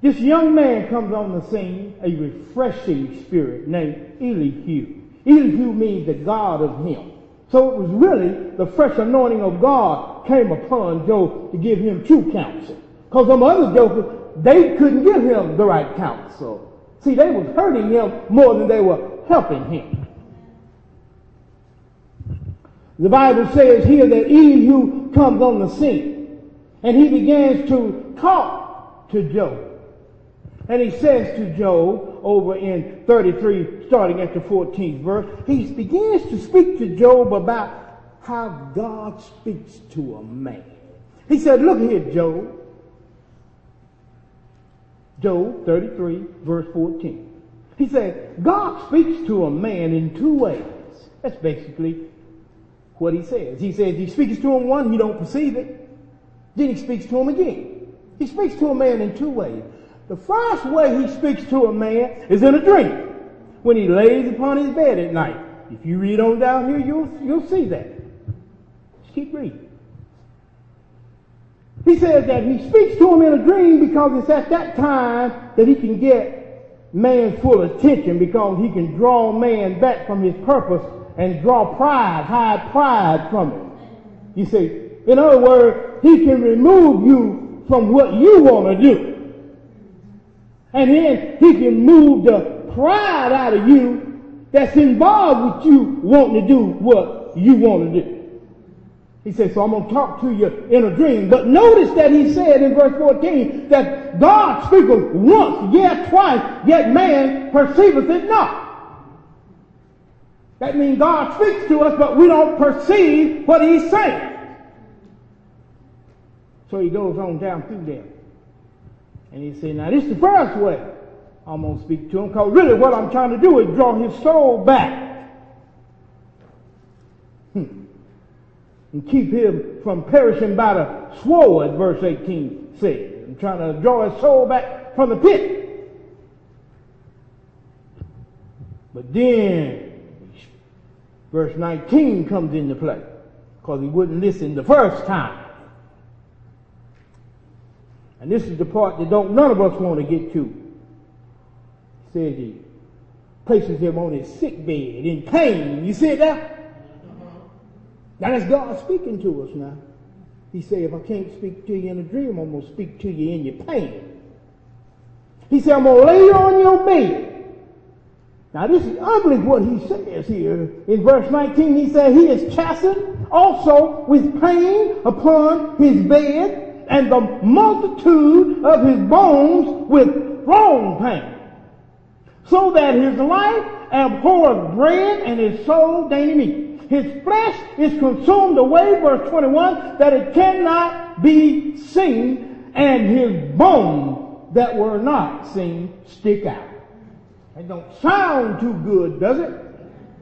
This 0.02 0.20
young 0.20 0.54
man 0.54 0.88
comes 0.88 1.12
on 1.14 1.32
the 1.32 1.42
scene, 1.50 1.96
a 2.04 2.16
refreshing 2.16 3.26
spirit 3.26 3.68
named 3.68 4.18
Elihu. 4.22 5.02
Elihu 5.26 5.74
means 5.74 6.06
the 6.06 6.14
God 6.14 6.62
of 6.62 6.86
him. 6.86 7.14
So 7.52 7.72
it 7.72 7.78
was 7.78 7.90
really 7.90 8.56
the 8.58 8.66
fresh 8.66 8.98
anointing 8.98 9.42
of 9.42 9.62
God 9.62 10.26
came 10.28 10.52
upon 10.52 11.06
Job 11.06 11.52
to 11.52 11.58
give 11.58 11.80
him 11.80 12.04
true 12.04 12.32
counsel. 12.32 12.82
Because 13.10 13.28
some 13.28 13.44
other 13.44 13.74
jokers, 13.74 14.06
they 14.38 14.76
couldn't 14.76 15.04
give 15.04 15.24
him 15.24 15.56
the 15.58 15.66
right 15.66 15.96
counsel. 15.96 16.72
See, 17.02 17.16
they 17.16 17.30
was 17.30 17.46
hurting 17.56 17.92
him 17.92 18.22
more 18.30 18.56
than 18.56 18.68
they 18.68 18.82
were 18.82 19.20
helping 19.28 19.64
him. 19.72 20.08
The 22.98 23.10
Bible 23.10 23.48
says 23.54 23.86
here 23.86 24.08
that 24.08 24.26
Elihu 24.26 25.12
comes 25.12 25.42
on 25.42 25.60
the 25.60 25.70
scene 25.70 26.42
and 26.82 26.96
he 26.96 27.10
begins 27.10 27.70
to 27.70 28.16
talk 28.20 29.10
to 29.12 29.32
Job. 29.32 29.60
And 30.70 30.82
he 30.82 30.90
says 30.90 31.38
to 31.38 31.56
Job 31.58 32.15
over 32.26 32.56
in 32.56 33.04
33, 33.06 33.86
starting 33.88 34.20
at 34.20 34.34
the 34.34 34.40
14th 34.40 35.04
verse, 35.04 35.44
he 35.46 35.72
begins 35.72 36.24
to 36.24 36.42
speak 36.42 36.80
to 36.80 36.96
Job 36.98 37.32
about 37.32 38.02
how 38.20 38.50
God 38.74 39.22
speaks 39.22 39.76
to 39.92 40.16
a 40.16 40.24
man. 40.24 40.64
He 41.30 41.40
said, 41.40 41.62
look 41.62 41.80
here, 41.80 42.12
Job. 42.12 42.52
Job 45.22 45.66
33 45.66 46.26
verse 46.44 46.66
14. 46.74 47.42
He 47.78 47.88
said, 47.88 48.44
God 48.44 48.88
speaks 48.88 49.28
to 49.28 49.46
a 49.46 49.52
man 49.52 49.94
in 49.94 50.16
two 50.16 50.34
ways. 50.34 50.66
That's 51.22 51.38
basically 51.38 52.08
what 52.96 53.14
he 53.14 53.24
says. 53.24 53.60
He 53.60 53.72
says 53.72 53.98
he 53.98 54.10
speaks 54.10 54.38
to 54.40 54.52
him 54.52 54.68
one, 54.68 54.92
you 54.92 54.98
don't 54.98 55.20
perceive 55.20 55.56
it. 55.56 55.88
Then 56.56 56.70
he 56.70 56.76
speaks 56.76 57.06
to 57.06 57.20
him 57.20 57.30
again. 57.30 57.94
He 58.18 58.26
speaks 58.26 58.56
to 58.56 58.70
a 58.70 58.76
man 58.76 59.02
in 59.02 59.16
two 59.16 59.30
ways. 59.30 59.64
The 60.08 60.18
first 60.18 60.66
way 60.66 61.02
he 61.02 61.08
speaks 61.14 61.44
to 61.50 61.66
a 61.66 61.74
man 61.74 62.28
is 62.30 62.44
in 62.44 62.54
a 62.54 62.64
dream, 62.64 62.92
when 63.64 63.76
he 63.76 63.88
lays 63.88 64.32
upon 64.32 64.58
his 64.58 64.70
bed 64.76 65.00
at 65.00 65.12
night. 65.12 65.38
If 65.72 65.84
you 65.84 65.98
read 65.98 66.20
on 66.20 66.40
down 66.40 66.70
here, 66.70 66.80
you'll, 66.80 67.10
you'll 67.24 67.48
see 67.48 67.66
that. 67.66 67.88
Just 69.04 69.16
keep 69.16 69.34
reading. 69.34 69.68
He 71.86 71.98
says 71.98 72.26
that 72.28 72.44
he 72.44 72.68
speaks 72.70 72.98
to 72.98 73.14
him 73.14 73.22
in 73.22 73.42
a 73.42 73.44
dream 73.44 73.88
because 73.88 74.22
it's 74.22 74.30
at 74.30 74.50
that 74.50 74.76
time 74.76 75.52
that 75.56 75.68
he 75.68 75.76
can 75.76 76.00
get 76.00 76.94
man's 76.94 77.40
full 77.42 77.62
attention 77.64 78.20
because 78.20 78.62
he 78.62 78.72
can 78.72 78.96
draw 78.96 79.32
man 79.32 79.80
back 79.80 80.08
from 80.08 80.24
his 80.24 80.36
purpose 80.46 80.84
and 81.18 81.42
draw 81.42 81.76
pride, 81.76 82.26
hide 82.26 82.72
pride 82.72 83.28
from 83.30 83.52
him. 83.52 83.72
You 84.36 84.46
see, 84.46 84.90
in 85.08 85.20
other 85.20 85.40
words, 85.40 86.02
he 86.04 86.26
can 86.26 86.42
remove 86.42 87.06
you 87.06 87.64
from 87.68 87.92
what 87.92 88.14
you 88.14 88.44
want 88.44 88.80
to 88.80 88.84
do. 88.84 89.15
And 90.76 90.92
then 90.92 91.38
he 91.40 91.54
can 91.54 91.86
move 91.86 92.26
the 92.26 92.74
pride 92.74 93.32
out 93.32 93.54
of 93.54 93.66
you 93.66 94.46
that's 94.52 94.76
involved 94.76 95.66
with 95.66 95.74
you 95.74 95.84
wanting 96.04 96.42
to 96.42 96.48
do 96.48 96.66
what 96.66 97.38
you 97.38 97.56
want 97.56 97.94
to 97.94 98.02
do. 98.02 98.30
He 99.24 99.32
said, 99.32 99.54
so 99.54 99.64
I'm 99.64 99.72
going 99.72 99.88
to 99.88 99.94
talk 99.94 100.20
to 100.20 100.32
you 100.32 100.48
in 100.48 100.84
a 100.84 100.94
dream. 100.94 101.30
But 101.30 101.48
notice 101.48 101.96
that 101.96 102.12
he 102.12 102.34
said 102.34 102.62
in 102.62 102.76
verse 102.76 102.94
14 102.98 103.70
that 103.70 104.20
God 104.20 104.68
speaketh 104.68 105.14
once, 105.14 105.74
yet 105.74 106.10
twice, 106.10 106.68
yet 106.68 106.92
man 106.92 107.52
perceiveth 107.52 108.10
it 108.10 108.28
not. 108.28 108.66
That 110.60 110.76
means 110.76 111.00
God 111.00 111.36
speaks 111.36 111.70
to 111.70 111.84
us, 111.84 111.98
but 111.98 112.18
we 112.18 112.28
don't 112.28 112.58
perceive 112.58 113.48
what 113.48 113.62
he's 113.62 113.90
saying. 113.90 114.40
So 116.70 116.80
he 116.80 116.90
goes 116.90 117.18
on 117.18 117.40
down 117.40 117.64
through 117.64 117.86
there. 117.86 118.04
And 119.36 119.44
he 119.44 119.60
said, 119.60 119.76
now 119.76 119.92
this 119.92 120.06
is 120.06 120.12
the 120.12 120.16
first 120.16 120.58
way 120.58 120.82
I'm 121.46 121.62
going 121.62 121.78
to 121.78 121.84
speak 121.84 122.10
to 122.12 122.20
him 122.20 122.30
because 122.30 122.54
really 122.54 122.74
what 122.74 122.94
I'm 122.94 123.12
trying 123.12 123.32
to 123.32 123.38
do 123.38 123.60
is 123.60 123.76
draw 123.76 123.94
his 124.02 124.18
soul 124.24 124.64
back. 124.64 125.30
Hmm. 127.52 127.84
And 128.94 129.08
keep 129.10 129.34
him 129.34 129.82
from 129.84 130.06
perishing 130.06 130.56
by 130.56 130.76
the 130.76 131.22
sword, 131.22 131.78
verse 131.78 132.02
18 132.02 132.78
says. 132.80 133.12
I'm 133.28 133.36
trying 133.36 133.74
to 133.74 133.82
draw 133.82 134.10
his 134.10 134.22
soul 134.22 134.48
back 134.48 134.96
from 134.96 135.10
the 135.10 135.18
pit. 135.18 135.92
But 138.94 139.14
then, 139.14 140.02
verse 141.34 141.58
19 141.58 142.30
comes 142.30 142.54
into 142.54 142.76
play 142.76 143.02
because 143.60 143.82
he 143.82 143.88
wouldn't 143.88 144.22
listen 144.22 144.56
the 144.56 144.64
first 144.64 145.06
time. 145.06 145.45
And 148.20 148.32
this 148.32 148.44
is 148.44 148.58
the 148.58 148.66
part 148.66 148.98
that 149.00 149.10
don't 149.10 149.32
none 149.32 149.52
of 149.52 149.62
us 149.62 149.80
want 149.80 150.00
to 150.00 150.06
get 150.06 150.34
to. 150.34 150.44
He 152.14 152.14
says 152.14 152.38
he 152.38 152.62
places 153.46 153.80
him 153.80 153.98
on 153.98 154.14
his 154.14 154.32
sick 154.40 154.66
bed 154.66 155.06
in 155.06 155.22
pain. 155.24 155.86
You 155.86 155.94
see 155.94 156.10
it 156.10 156.20
there? 156.20 156.74
Now 158.20 158.32
that's 158.32 158.50
God 158.50 158.80
speaking 158.80 159.22
to 159.22 159.44
us 159.44 159.50
now. 159.56 159.78
He 160.52 160.62
said, 160.62 160.84
if 160.84 160.94
I 160.94 161.00
can't 161.00 161.32
speak 161.38 161.68
to 161.68 161.74
you 161.76 161.92
in 161.92 162.00
a 162.00 162.04
dream, 162.04 162.38
I'm 162.40 162.52
going 162.52 162.66
to 162.66 162.72
speak 162.72 163.00
to 163.02 163.12
you 163.12 163.34
in 163.34 163.44
your 163.44 163.66
pain. 163.66 164.22
He 165.50 165.60
said, 165.60 165.74
I'm 165.74 165.84
going 165.84 166.00
to 166.00 166.06
lay 166.06 166.20
you 166.20 166.34
on 166.34 166.60
your 166.60 166.86
bed. 166.86 167.26
Now 168.54 168.68
this 168.68 168.86
is 168.86 168.98
ugly 169.02 169.38
what 169.38 169.64
he 169.64 169.86
says 169.86 170.26
here. 170.28 170.72
In 170.88 171.04
verse 171.04 171.30
19 171.30 171.76
he 171.76 171.90
said, 171.92 172.14
he 172.14 172.30
is 172.30 172.56
chastened 172.56 173.28
also 173.30 174.06
with 174.08 174.40
pain 174.40 175.02
upon 175.04 175.76
his 175.76 176.06
bed 176.06 176.65
and 176.90 177.12
the 177.12 177.20
multitude 177.20 178.64
of 178.66 178.86
his 178.86 179.00
bones 179.10 179.90
with 179.90 180.08
wrong 180.46 181.00
pain. 181.00 181.34
So 182.48 182.72
that 182.72 182.96
his 182.96 183.18
life 183.18 183.66
abhorreth 183.92 184.76
bread 184.76 185.22
and 185.22 185.40
his 185.40 185.66
soul 185.66 186.10
dainty 186.10 186.36
meat. 186.36 186.90
His 186.90 187.24
flesh 187.24 187.58
is 187.80 187.98
consumed 188.00 188.58
away, 188.60 189.00
verse 189.02 189.28
21, 189.30 189.98
that 189.98 190.14
it 190.14 190.34
cannot 190.34 191.24
be 191.24 191.78
seen, 191.78 192.72
and 192.76 193.10
his 193.10 193.56
bones 193.58 194.54
that 194.54 194.76
were 194.76 195.00
not 195.00 195.48
seen 195.54 195.98
stick 196.06 196.46
out. 196.46 196.70
It 197.58 197.68
don't 197.68 197.92
sound 198.02 198.60
too 198.60 198.74
good, 198.74 199.20
does 199.20 199.40
it? 199.40 199.62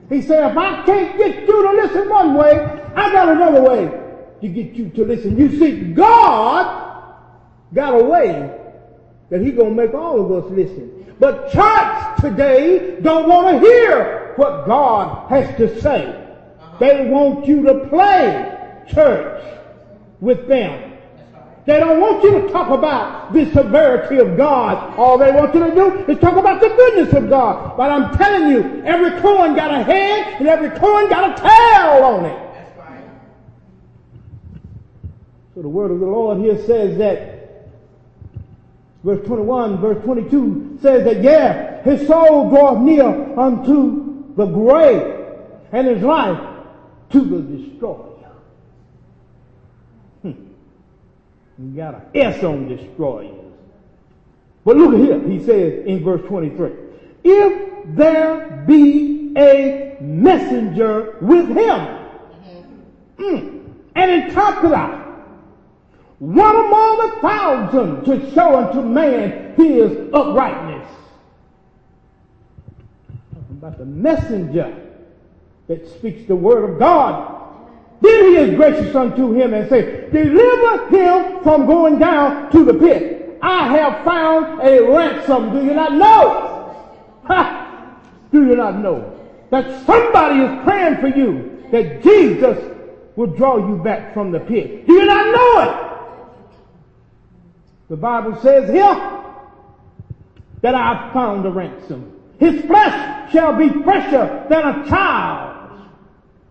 He 0.08 0.22
said, 0.22 0.52
if 0.52 0.58
I 0.58 0.86
can't 0.86 1.18
get 1.18 1.48
you 1.48 1.64
to 1.64 1.72
listen 1.82 2.08
one 2.10 2.36
way, 2.36 2.60
I 2.96 3.12
got 3.12 3.28
another 3.28 3.62
way 3.62 4.03
to 4.44 4.50
get 4.50 4.74
you 4.74 4.90
to 4.90 5.06
listen. 5.06 5.38
You 5.38 5.58
see, 5.58 5.94
God 5.94 7.16
got 7.74 8.00
a 8.00 8.04
way 8.04 8.52
that 9.30 9.42
He 9.42 9.52
gonna 9.52 9.72
make 9.72 9.94
all 9.94 10.20
of 10.20 10.44
us 10.44 10.52
listen. 10.52 11.16
But 11.18 11.50
church 11.52 12.20
today 12.20 13.00
don't 13.02 13.30
want 13.30 13.48
to 13.56 13.60
hear 13.60 14.34
what 14.36 14.66
God 14.66 15.30
has 15.30 15.56
to 15.58 15.80
say. 15.80 16.20
They 16.80 17.08
want 17.08 17.48
you 17.48 17.64
to 17.64 17.88
play 17.88 18.84
church 18.90 19.62
with 20.20 20.46
them. 20.48 20.92
They 21.66 21.80
don't 21.80 22.02
want 22.02 22.22
you 22.24 22.42
to 22.42 22.50
talk 22.50 22.78
about 22.78 23.32
the 23.32 23.46
severity 23.54 24.18
of 24.18 24.36
God. 24.36 25.00
All 25.00 25.18
they 25.18 25.32
want 25.32 25.54
you 25.56 25.62
to 25.62 25.74
do 25.74 26.12
is 26.12 26.20
talk 26.20 26.36
about 26.36 26.60
the 26.60 26.68
goodness 26.68 27.14
of 27.14 27.30
God. 27.30 27.78
But 27.78 27.92
I'm 27.92 28.18
telling 28.18 28.50
you, 28.50 28.84
every 28.84 29.22
coin 29.22 29.56
got 29.56 29.74
a 29.74 29.82
head 29.82 30.42
and 30.42 30.48
every 30.50 30.78
coin 30.78 31.10
got 31.10 31.40
a 31.40 31.42
tail 31.42 32.04
on 32.04 32.26
it. 32.26 32.43
So 35.56 35.62
the 35.62 35.70
word 35.70 35.92
of 35.92 36.00
the 36.00 36.06
Lord 36.06 36.40
here 36.40 36.58
says 36.66 36.98
that 36.98 37.70
verse 39.04 39.24
21, 39.28 39.80
verse 39.80 40.04
22 40.04 40.80
says 40.82 41.04
that, 41.04 41.22
yeah, 41.22 41.84
his 41.84 42.08
soul 42.08 42.50
draweth 42.50 42.80
near 42.80 43.40
unto 43.40 44.34
the 44.36 44.46
grave 44.46 45.26
and 45.72 45.88
his 45.88 46.02
life 46.02 46.40
to 47.12 47.22
the 47.22 47.40
destroyer. 47.40 48.32
Hmm. 50.24 50.32
You 51.60 51.76
got 51.76 51.96
an 51.96 52.02
S 52.16 52.44
on 52.44 52.68
destroyers. 52.68 53.54
But 54.66 54.78
look 54.78 54.96
here, 54.96 55.20
he 55.20 55.44
says 55.44 55.86
in 55.86 56.04
verse 56.04 56.22
23. 56.28 56.72
If 57.24 57.96
there 57.96 58.64
be 58.68 59.34
a 59.38 59.98
messenger 60.02 61.18
with 61.22 61.48
him, 61.50 62.00
mm, 63.18 63.64
an 63.96 64.10
interpreter, 64.10 65.03
one 66.24 66.56
among 66.56 67.02
a 67.02 67.20
thousand 67.20 68.06
to 68.06 68.32
show 68.34 68.58
unto 68.58 68.82
man 68.82 69.56
his 69.58 69.92
uprightness. 70.14 70.90
Talking 73.34 73.58
about 73.58 73.78
the 73.78 73.86
messenger 73.86 74.74
that 75.68 75.86
speaks 75.86 76.26
the 76.26 76.36
word 76.36 76.70
of 76.70 76.80
God. 76.80 77.42
Then 78.00 78.24
he 78.24 78.36
is 78.38 78.56
gracious 78.56 78.96
unto 78.96 79.34
him 79.34 79.54
and 79.54 79.68
say, 79.70 80.10
deliver 80.12 80.88
him 80.96 81.44
from 81.44 81.66
going 81.66 82.00
down 82.00 82.50
to 82.52 82.64
the 82.64 82.74
pit. 82.74 83.38
I 83.42 83.78
have 83.78 84.06
found 84.06 84.62
a 84.62 84.82
ransom. 84.82 85.52
Do 85.52 85.66
you 85.66 85.74
not 85.74 85.92
know? 85.92 86.86
Ha! 87.26 88.00
Do 88.32 88.46
you 88.46 88.56
not 88.56 88.80
know 88.80 89.20
that 89.50 89.86
somebody 89.86 90.40
is 90.40 90.64
praying 90.64 91.02
for 91.02 91.08
you 91.08 91.68
that 91.74 92.02
Jesus 92.02 92.58
will 93.18 93.28
draw 93.28 93.58
you 93.58 93.84
back 93.84 94.14
from 94.14 94.32
the 94.32 94.40
pit? 94.40 94.88
Do 94.88 94.94
you 94.94 95.06
not 95.06 95.26
know 95.36 95.90
it? 95.90 95.93
The 97.90 97.98
Bible 97.98 98.40
says 98.42 98.70
here 98.70 99.22
that 100.62 100.76
I 100.76 100.94
have 100.94 101.14
found 101.14 101.46
a 101.46 101.52
ransom. 101.52 102.20
His 102.40 102.62
flesh 102.66 103.32
shall 103.32 103.56
be 103.58 103.70
fresher 103.84 104.46
than 104.50 104.68
a 104.68 104.88
child 104.88 105.54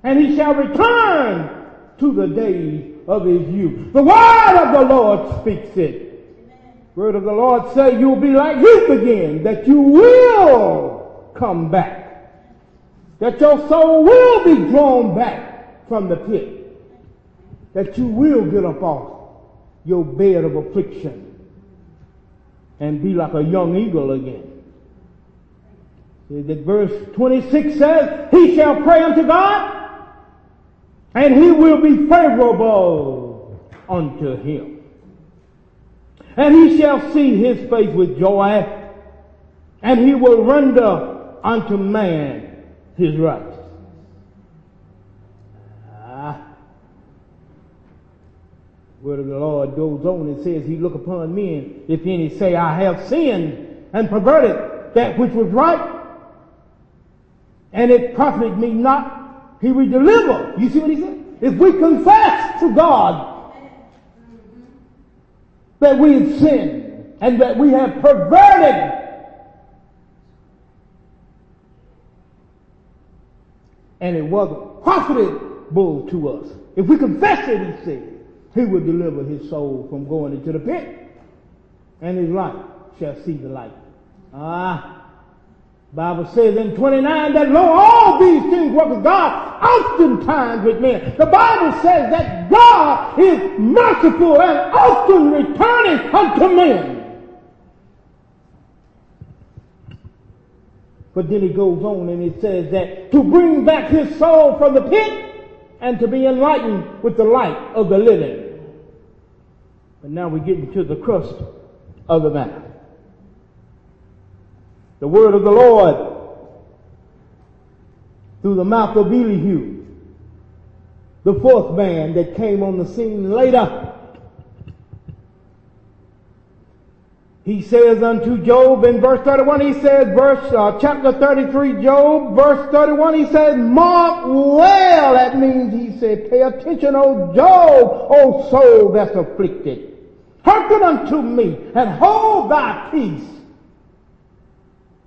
and 0.02 0.18
he 0.18 0.36
shall 0.36 0.54
return 0.54 1.70
to 1.98 2.12
the 2.12 2.26
days 2.26 2.94
of 3.06 3.24
his 3.24 3.48
youth. 3.48 3.92
The 3.92 4.02
word 4.02 4.56
of 4.56 4.72
the 4.72 4.94
Lord 4.94 5.40
speaks 5.40 5.76
it. 5.76 6.08
Word 6.94 7.14
of 7.14 7.24
the 7.24 7.32
Lord 7.32 7.72
say 7.72 7.98
you'll 7.98 8.20
be 8.20 8.32
like 8.32 8.58
youth 8.58 8.90
again, 8.90 9.42
that 9.44 9.66
you 9.66 9.80
will 9.80 11.32
come 11.34 11.70
back. 11.70 12.00
That 13.18 13.40
your 13.40 13.66
soul 13.68 14.04
will 14.04 14.44
be 14.44 14.70
drawn 14.70 15.14
back 15.14 15.88
from 15.88 16.08
the 16.08 16.16
pit. 16.16 16.76
That 17.72 17.96
you 17.96 18.06
will 18.06 18.50
get 18.50 18.64
up 18.64 18.82
off 18.82 19.21
your 19.84 20.04
bed 20.04 20.44
of 20.44 20.56
affliction 20.56 21.32
and 22.80 23.02
be 23.02 23.14
like 23.14 23.34
a 23.34 23.42
young 23.42 23.76
eagle 23.76 24.12
again. 24.12 24.48
That 26.30 26.64
verse 26.64 27.14
26 27.14 27.78
says, 27.78 28.28
He 28.30 28.56
shall 28.56 28.82
pray 28.82 29.02
unto 29.02 29.26
God, 29.26 30.00
and 31.14 31.34
he 31.34 31.50
will 31.50 31.80
be 31.82 32.08
favorable 32.08 33.60
unto 33.88 34.36
him. 34.36 34.80
And 36.36 36.54
he 36.54 36.78
shall 36.78 37.12
see 37.12 37.36
his 37.36 37.68
face 37.68 37.94
with 37.94 38.18
joy, 38.18 38.90
and 39.82 40.00
he 40.00 40.14
will 40.14 40.44
render 40.44 41.36
unto 41.44 41.76
man 41.76 42.64
his 42.96 43.16
right. 43.16 43.52
Ah. 46.00 46.46
Word 49.02 49.18
of 49.18 49.26
the 49.26 49.36
Lord 49.36 49.74
goes 49.74 50.06
on 50.06 50.28
and 50.28 50.44
says, 50.44 50.64
He 50.64 50.76
look 50.76 50.94
upon 50.94 51.34
men, 51.34 51.82
if 51.88 52.02
any 52.02 52.38
say, 52.38 52.54
I 52.54 52.80
have 52.82 53.08
sinned 53.08 53.86
and 53.92 54.08
perverted 54.08 54.94
that 54.94 55.18
which 55.18 55.32
was 55.32 55.48
right, 55.48 56.00
and 57.72 57.90
it 57.90 58.14
profited 58.14 58.58
me 58.58 58.70
not 58.70 59.58
he 59.60 59.72
will 59.72 59.88
deliver. 59.88 60.54
You 60.58 60.68
see 60.70 60.78
what 60.80 60.90
he 60.90 61.00
said? 61.00 61.24
If 61.40 61.54
we 61.54 61.72
confess 61.72 62.60
to 62.60 62.74
God 62.74 63.52
that 65.80 65.98
we 65.98 66.12
have 66.14 66.38
sinned 66.38 67.14
and 67.20 67.40
that 67.40 67.56
we 67.56 67.70
have 67.70 68.00
perverted 68.02 68.98
and 74.00 74.16
it 74.16 74.22
wasn't 74.22 74.82
profitable 74.82 76.08
to 76.08 76.28
us. 76.28 76.48
If 76.74 76.86
we 76.86 76.98
confess 76.98 77.48
it, 77.48 77.78
he 77.78 77.84
said, 77.84 78.21
he 78.54 78.64
will 78.64 78.80
deliver 78.80 79.24
his 79.24 79.48
soul 79.48 79.86
from 79.88 80.08
going 80.08 80.34
into 80.34 80.52
the 80.52 80.58
pit 80.58 81.02
and 82.00 82.18
his 82.18 82.28
life 82.28 82.56
shall 82.98 83.16
see 83.24 83.32
the 83.32 83.48
light. 83.48 83.72
Ah, 84.34 85.02
Bible 85.94 86.26
says 86.34 86.56
in 86.56 86.74
29 86.74 87.34
that 87.34 87.50
lo, 87.50 87.60
all 87.60 88.18
these 88.18 88.42
things 88.50 88.72
work 88.72 88.88
with 88.88 89.04
God 89.04 89.62
oftentimes 89.62 90.64
with 90.64 90.80
men. 90.80 91.14
The 91.18 91.26
Bible 91.26 91.72
says 91.82 92.10
that 92.10 92.50
God 92.50 93.18
is 93.18 93.58
merciful 93.58 94.40
and 94.40 94.58
often 94.74 95.30
returning 95.30 96.14
unto 96.14 96.54
men. 96.54 96.92
But 101.14 101.28
then 101.28 101.42
he 101.42 101.50
goes 101.50 101.84
on 101.84 102.08
and 102.08 102.22
he 102.22 102.40
says 102.40 102.70
that 102.72 103.12
to 103.12 103.22
bring 103.22 103.66
back 103.66 103.90
his 103.90 104.18
soul 104.18 104.56
from 104.56 104.72
the 104.74 104.82
pit 104.82 105.46
and 105.82 105.98
to 106.00 106.08
be 106.08 106.24
enlightened 106.24 107.02
with 107.02 107.18
the 107.18 107.24
light 107.24 107.56
of 107.74 107.90
the 107.90 107.98
living. 107.98 108.41
But 110.02 110.10
now 110.10 110.28
we 110.28 110.40
get 110.40 110.58
into 110.58 110.84
the 110.84 110.96
crust 110.96 111.34
of 112.08 112.22
the 112.22 112.30
matter 112.30 112.62
the 115.02 115.08
word 115.08 115.34
of 115.34 115.42
the 115.42 115.50
Lord 115.50 115.96
through 118.40 118.54
the 118.54 118.64
mouth 118.64 118.96
of 118.96 119.08
Elihu, 119.08 119.84
the 121.24 121.34
fourth 121.40 121.76
man 121.76 122.14
that 122.14 122.36
came 122.36 122.62
on 122.62 122.78
the 122.78 122.86
scene 122.86 123.32
later. 123.32 123.92
He 127.44 127.62
says 127.62 128.00
unto 128.00 128.44
Job 128.44 128.84
in 128.84 129.00
verse 129.00 129.24
31, 129.24 129.60
he 129.60 129.72
says, 129.80 130.06
verse, 130.16 130.52
uh, 130.52 130.78
chapter 130.80 131.10
33, 131.18 131.82
Job, 131.82 132.36
verse 132.36 132.70
31, 132.70 133.14
he 133.14 133.26
says, 133.32 133.56
mark 133.56 134.24
well. 134.26 135.14
That 135.14 135.36
means 135.36 135.72
he 135.72 135.98
said, 135.98 136.30
pay 136.30 136.42
attention, 136.42 136.94
O 136.94 137.34
Job, 137.34 138.06
O 138.08 138.48
soul 138.50 138.92
that's 138.92 139.16
afflicted. 139.16 139.91
Hearken 140.44 140.82
unto 140.82 141.22
me 141.22 141.56
and 141.74 141.90
hold 141.90 142.50
thy 142.50 142.88
peace, 142.90 143.28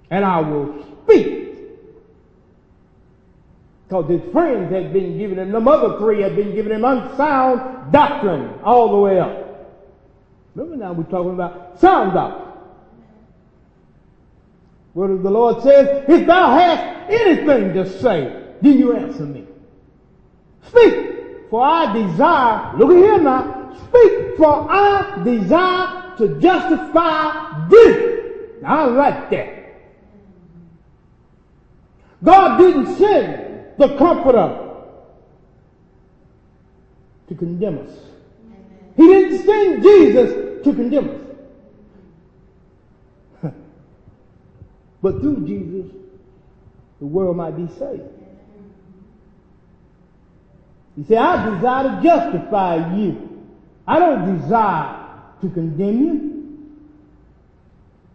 and 0.09 0.23
I 0.23 0.39
will 0.39 0.85
speak. 1.03 1.43
Because 3.87 4.09
his 4.09 4.21
friends 4.31 4.71
had 4.71 4.93
been 4.93 5.17
giving 5.17 5.37
him, 5.37 5.51
the 5.51 5.59
other 5.69 5.99
three 5.99 6.21
had 6.21 6.35
been 6.35 6.55
giving 6.55 6.71
him 6.71 6.85
unsound 6.85 7.91
doctrine 7.91 8.59
all 8.63 8.91
the 8.91 8.97
way 8.97 9.19
up. 9.19 9.45
Remember 10.55 10.77
now 10.77 10.93
we're 10.93 11.03
talking 11.03 11.33
about 11.33 11.79
sound 11.79 12.13
doctrine. 12.13 12.45
What 14.93 15.07
the 15.21 15.29
Lord 15.29 15.61
says? 15.61 16.05
If 16.07 16.25
thou 16.25 16.51
hast 16.57 17.11
anything 17.11 17.73
to 17.73 17.99
say, 17.99 18.53
then 18.61 18.79
you 18.79 18.95
answer 18.95 19.25
me. 19.25 19.45
Speak, 20.69 21.49
for 21.49 21.61
I 21.61 21.93
desire, 21.93 22.77
look 22.77 22.89
at 22.91 22.95
here 22.95 23.19
now, 23.19 23.54
speak, 23.77 24.37
for 24.37 24.67
I 24.69 25.21
desire 25.23 26.17
to 26.17 26.39
justify 26.39 27.67
thee. 27.69 28.21
I 28.65 28.85
like 28.85 29.29
that. 29.31 29.55
God 32.23 32.57
didn't 32.57 32.95
send 32.95 33.65
the 33.77 33.97
Comforter 33.97 34.65
to 37.27 37.35
condemn 37.35 37.79
us. 37.79 37.91
He 38.95 39.05
didn't 39.05 39.45
send 39.45 39.83
Jesus 39.83 40.63
to 40.63 40.73
condemn 40.73 41.09
us. 43.43 43.53
but 45.01 45.19
through 45.19 45.45
Jesus, 45.45 45.91
the 46.99 47.05
world 47.05 47.35
might 47.37 47.57
be 47.57 47.67
saved. 47.77 48.01
He 50.95 51.03
said, 51.03 51.17
I 51.17 51.55
desire 51.55 51.83
to 51.83 52.03
justify 52.03 52.95
you. 52.95 53.24
I 53.87 53.99
don't 53.99 54.39
desire 54.39 55.07
to 55.41 55.49
condemn 55.49 56.03
you. 56.03 56.35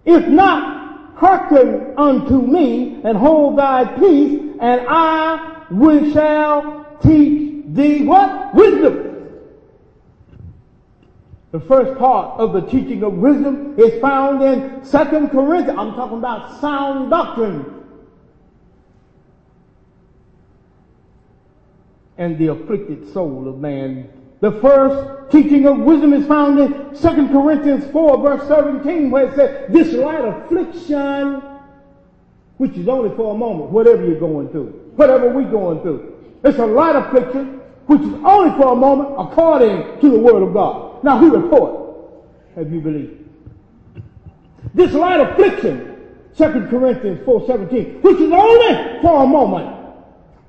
If 0.05 0.27
not, 0.29 1.17
hearken 1.17 1.95
unto 1.97 2.41
me 2.41 3.01
and 3.05 3.17
hold 3.17 3.59
thy 3.59 3.85
peace, 3.99 4.41
and 4.61 4.81
I 4.89 5.67
will 5.71 6.13
shall 6.13 6.99
teach 7.03 7.65
thee 7.69 8.05
what? 8.05 8.55
Wisdom. 8.55 9.11
The 11.53 11.61
first 11.61 11.99
part 11.99 12.39
of 12.39 12.53
the 12.53 12.61
teaching 12.63 13.03
of 13.03 13.15
wisdom 13.15 13.75
is 13.77 14.01
found 14.01 14.43
in 14.43 14.85
Second 14.85 15.31
Corinthians. 15.31 15.79
I'm 15.79 15.95
talking 15.95 16.19
about 16.19 16.61
sound 16.61 17.11
doctrine. 17.11 17.85
And 22.17 22.39
the 22.39 22.49
afflicted 22.49 23.13
soul 23.13 23.49
of 23.49 23.59
man. 23.59 24.09
The 24.41 24.53
first 24.53 25.31
teaching 25.31 25.67
of 25.67 25.79
wisdom 25.79 26.15
is 26.15 26.27
found 26.27 26.59
in 26.59 26.97
Second 26.97 27.29
Corinthians 27.29 27.91
4 27.93 28.23
verse 28.23 28.49
17 28.49 29.11
where 29.11 29.29
it 29.29 29.35
says, 29.37 29.71
this 29.71 29.93
light 29.95 30.25
affliction, 30.25 31.43
which 32.57 32.73
is 32.73 32.89
only 32.89 33.15
for 33.17 33.35
a 33.35 33.39
moment, 33.39 33.71
whatever 33.71 34.05
you're 34.05 34.19
going 34.19 34.49
through, 34.49 34.69
whatever 34.97 35.29
we're 35.29 35.51
going 35.51 35.81
through. 35.83 36.17
It's 36.43 36.59
a 36.59 36.67
light 36.67 36.97
affliction, 36.97 37.61
which 37.87 38.01
is 38.01 38.15
only 38.25 38.57
for 38.59 38.73
a 38.73 38.77
moment 38.77 39.11
according 39.19 40.01
to 40.01 40.11
the 40.11 40.19
word 40.19 40.43
of 40.43 40.55
God. 40.55 41.05
Now 41.05 41.19
who 41.19 41.37
report 41.37 42.13
have 42.55 42.73
you 42.73 42.81
believed? 42.81 43.25
This 44.73 44.93
light 44.93 45.21
affliction, 45.21 45.99
2 46.37 46.45
Corinthians 46.71 47.21
4.17, 47.27 48.03
which 48.03 48.17
is 48.17 48.33
only 48.33 49.01
for 49.03 49.25
a 49.25 49.27
moment, 49.27 49.80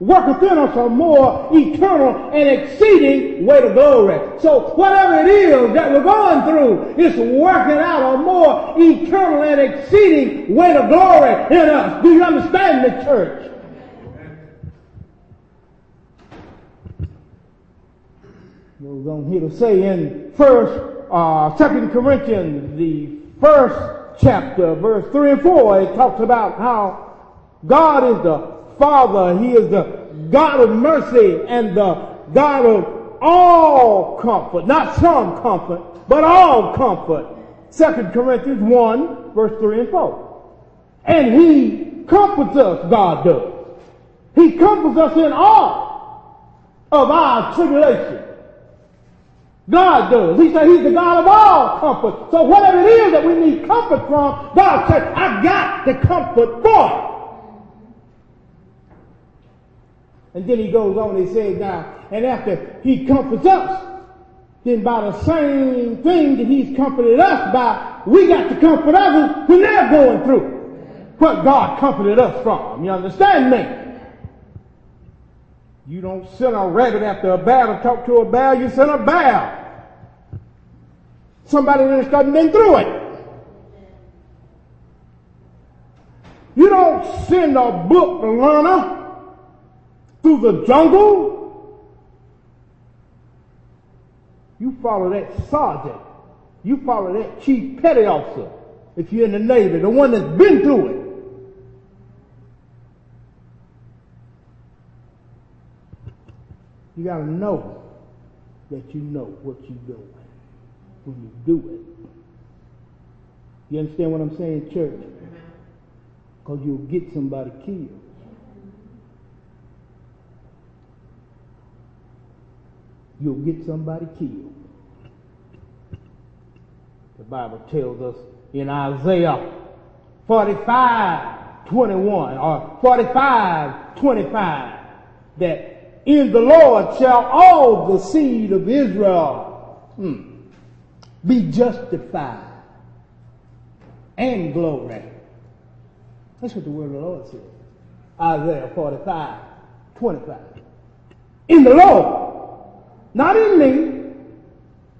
worketh 0.01 0.41
in 0.41 0.57
us 0.57 0.75
a 0.75 0.89
more 0.89 1.47
eternal 1.53 2.31
and 2.33 2.49
exceeding 2.49 3.45
weight 3.45 3.63
of 3.63 3.73
glory. 3.73 4.19
So 4.39 4.73
whatever 4.73 5.19
it 5.19 5.27
is 5.27 5.73
that 5.75 5.91
we're 5.91 6.03
going 6.03 6.41
through, 6.41 6.95
it's 6.97 7.15
working 7.17 7.77
out 7.77 8.15
a 8.15 8.17
more 8.17 8.73
eternal 8.77 9.43
and 9.43 9.61
exceeding 9.61 10.55
weight 10.55 10.75
of 10.75 10.89
glory 10.89 11.55
in 11.55 11.69
us. 11.69 12.01
Do 12.01 12.13
you 12.13 12.23
understand 12.23 12.83
the 12.83 13.03
church? 13.03 13.47
goes 18.81 19.05
on 19.05 19.31
here 19.31 19.41
to 19.41 19.55
say 19.55 19.83
in 19.83 20.33
first, 20.35 20.73
uh, 21.11 21.55
second 21.55 21.91
Corinthians, 21.91 22.75
the 22.75 23.19
first 23.39 24.19
chapter, 24.19 24.73
verse 24.73 25.05
three 25.11 25.29
and 25.33 25.41
four, 25.43 25.79
it 25.79 25.93
talks 25.93 26.19
about 26.19 26.57
how 26.57 27.37
God 27.67 28.17
is 28.17 28.23
the 28.23 28.60
Father. 28.77 29.39
He 29.39 29.53
is 29.53 29.69
the 29.69 29.83
God 30.31 30.61
of 30.61 30.69
mercy 30.75 31.41
and 31.47 31.75
the 31.75 31.93
God 32.33 32.65
of 32.65 33.17
all 33.21 34.19
comfort. 34.19 34.67
Not 34.67 34.95
some 34.97 35.41
comfort, 35.41 36.07
but 36.07 36.23
all 36.23 36.75
comfort. 36.75 37.37
Second 37.69 38.11
Corinthians 38.11 38.61
1, 38.61 39.33
verse 39.33 39.59
3 39.59 39.79
and 39.81 39.89
4. 39.89 40.53
And 41.05 41.41
He 41.41 42.03
comforts 42.05 42.57
us, 42.57 42.89
God 42.89 43.23
does. 43.23 43.53
He 44.35 44.57
comforts 44.57 44.97
us 44.97 45.17
in 45.17 45.31
all 45.31 46.51
of 46.91 47.09
our 47.09 47.55
tribulation 47.55 48.21
God 49.71 50.11
does. 50.11 50.39
He 50.39 50.51
said 50.51 50.67
he's 50.67 50.83
the 50.83 50.91
God 50.91 51.21
of 51.21 51.27
all 51.27 51.79
comfort. 51.79 52.31
So 52.31 52.43
whatever 52.43 52.81
it 52.81 52.91
is 52.91 53.11
that 53.13 53.25
we 53.25 53.33
need 53.35 53.67
comfort 53.67 54.05
from, 54.07 54.51
God 54.53 54.87
said, 54.89 55.03
I 55.13 55.41
got 55.41 55.85
the 55.85 55.93
comfort 56.05 56.61
for 56.61 56.89
it. 56.89 57.10
And 60.33 60.47
then 60.47 60.59
he 60.59 60.71
goes 60.71 60.97
on 60.97 61.15
and 61.15 61.27
he 61.27 61.33
says 61.33 61.59
now, 61.59 62.07
and 62.11 62.25
after 62.25 62.79
he 62.83 63.05
comforts 63.05 63.45
us, 63.45 63.87
then 64.63 64.83
by 64.83 65.01
the 65.01 65.23
same 65.23 66.03
thing 66.03 66.37
that 66.37 66.47
he's 66.47 66.75
comforted 66.77 67.19
us 67.19 67.53
by, 67.53 68.01
we 68.07 68.27
got 68.27 68.49
to 68.49 68.59
comfort 68.59 68.95
others 68.95 69.49
when 69.49 69.61
they're 69.61 69.89
going 69.89 70.23
through 70.23 70.61
what 71.17 71.43
God 71.43 71.79
comforted 71.79 72.19
us 72.19 72.41
from. 72.43 72.83
You 72.83 72.91
understand 72.91 73.51
me? 73.51 73.91
You 75.87 75.99
don't 75.99 76.29
send 76.37 76.55
a 76.55 76.67
rabbit 76.67 77.01
after 77.03 77.31
a 77.31 77.37
bear 77.37 77.67
to 77.67 77.83
talk 77.83 78.05
to 78.05 78.17
a 78.17 78.31
bear, 78.31 78.53
you 78.53 78.69
send 78.69 78.89
a 78.89 79.03
bear. 79.03 79.57
Somebody 81.45 81.85
that's 81.85 82.09
done 82.09 82.31
been 82.31 82.51
through 82.51 82.77
it. 82.77 83.01
You 86.55 86.69
don't 86.69 87.27
send 87.27 87.57
a 87.57 87.85
book 87.89 88.21
learner 88.21 89.00
through 90.21 90.41
the 90.41 90.65
jungle. 90.65 91.31
You 94.59 94.77
follow 94.81 95.09
that 95.09 95.49
sergeant. 95.49 96.01
You 96.63 96.81
follow 96.85 97.13
that 97.13 97.41
chief 97.41 97.81
petty 97.81 98.05
officer. 98.05 98.49
If 98.95 99.11
you're 99.11 99.25
in 99.25 99.31
the 99.31 99.39
Navy, 99.39 99.79
the 99.79 99.89
one 99.89 100.11
that's 100.11 100.37
been 100.37 100.61
through 100.61 100.87
it. 100.87 101.01
You 106.97 107.05
got 107.05 107.17
to 107.17 107.25
know 107.25 107.81
that 108.69 108.93
you 108.93 109.01
know 109.01 109.25
what 109.41 109.57
you're 109.63 109.95
doing 109.95 110.13
when 111.05 111.15
you 111.23 111.31
do 111.45 111.69
it. 111.69 111.91
You 113.71 113.79
understand 113.79 114.11
what 114.11 114.21
I'm 114.21 114.37
saying, 114.37 114.69
church? 114.71 114.99
Because 116.43 116.59
you'll 116.65 116.77
get 116.77 117.11
somebody 117.13 117.51
killed. 117.65 117.99
You'll 123.21 123.35
get 123.35 123.65
somebody 123.65 124.07
killed. 124.17 124.53
The 127.17 127.23
Bible 127.23 127.59
tells 127.69 128.01
us 128.01 128.21
in 128.53 128.67
Isaiah 128.67 129.53
45, 130.27 131.67
21 131.67 132.37
or 132.37 132.77
45, 132.81 133.95
25 133.95 134.79
that 135.37 136.01
in 136.05 136.31
the 136.31 136.39
Lord 136.39 136.97
shall 136.97 137.25
all 137.25 137.93
the 137.93 137.99
seed 137.99 138.51
of 138.51 138.67
Israel 138.67 139.91
hmm, 139.95 140.47
be 141.25 141.51
justified 141.51 142.47
and 144.17 144.53
glory. 144.53 145.03
That's 146.41 146.55
what 146.55 146.63
the 146.63 146.71
word 146.71 146.85
of 146.87 146.91
the 146.93 146.99
Lord 146.99 147.27
says. 147.27 147.41
Isaiah 148.19 148.71
45, 148.73 149.41
25. 149.95 150.37
In 151.49 151.63
the 151.63 151.73
Lord, 151.73 152.30
not 153.13 153.35
in 153.35 153.59
me, 153.59 154.13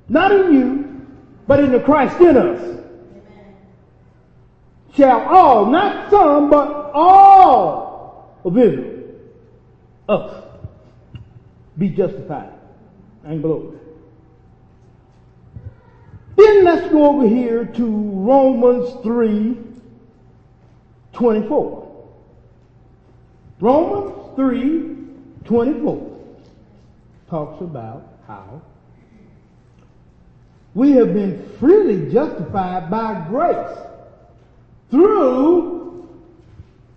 not 0.10 0.32
in 0.32 0.54
you, 0.54 1.08
but 1.48 1.60
in 1.60 1.72
the 1.72 1.80
Christ 1.80 2.20
in 2.20 2.38
us. 2.38 2.80
Shall 4.96 5.22
all, 5.22 5.66
not 5.68 6.10
some, 6.10 6.50
but 6.50 6.92
all 6.94 8.40
of 8.44 8.58
Israel, 8.58 9.04
us, 10.10 10.44
be 11.78 11.90
justified 11.90 12.52
and 13.24 13.42
glorified. 13.42 13.80
Then 16.36 16.66
let's 16.66 16.92
go 16.92 17.16
over 17.16 17.28
here 17.28 17.66
to 17.66 17.86
Romans 17.86 19.02
3 19.04 19.58
24. 21.14 22.06
Romans 23.60 24.36
3 24.36 24.98
24 25.46 26.11
talks 27.32 27.62
about 27.62 28.04
how 28.28 28.62
We 30.74 30.92
have 30.92 31.14
been 31.14 31.58
freely 31.60 32.12
justified 32.12 32.90
by 32.92 33.26
grace 33.30 33.78
through 34.90 36.08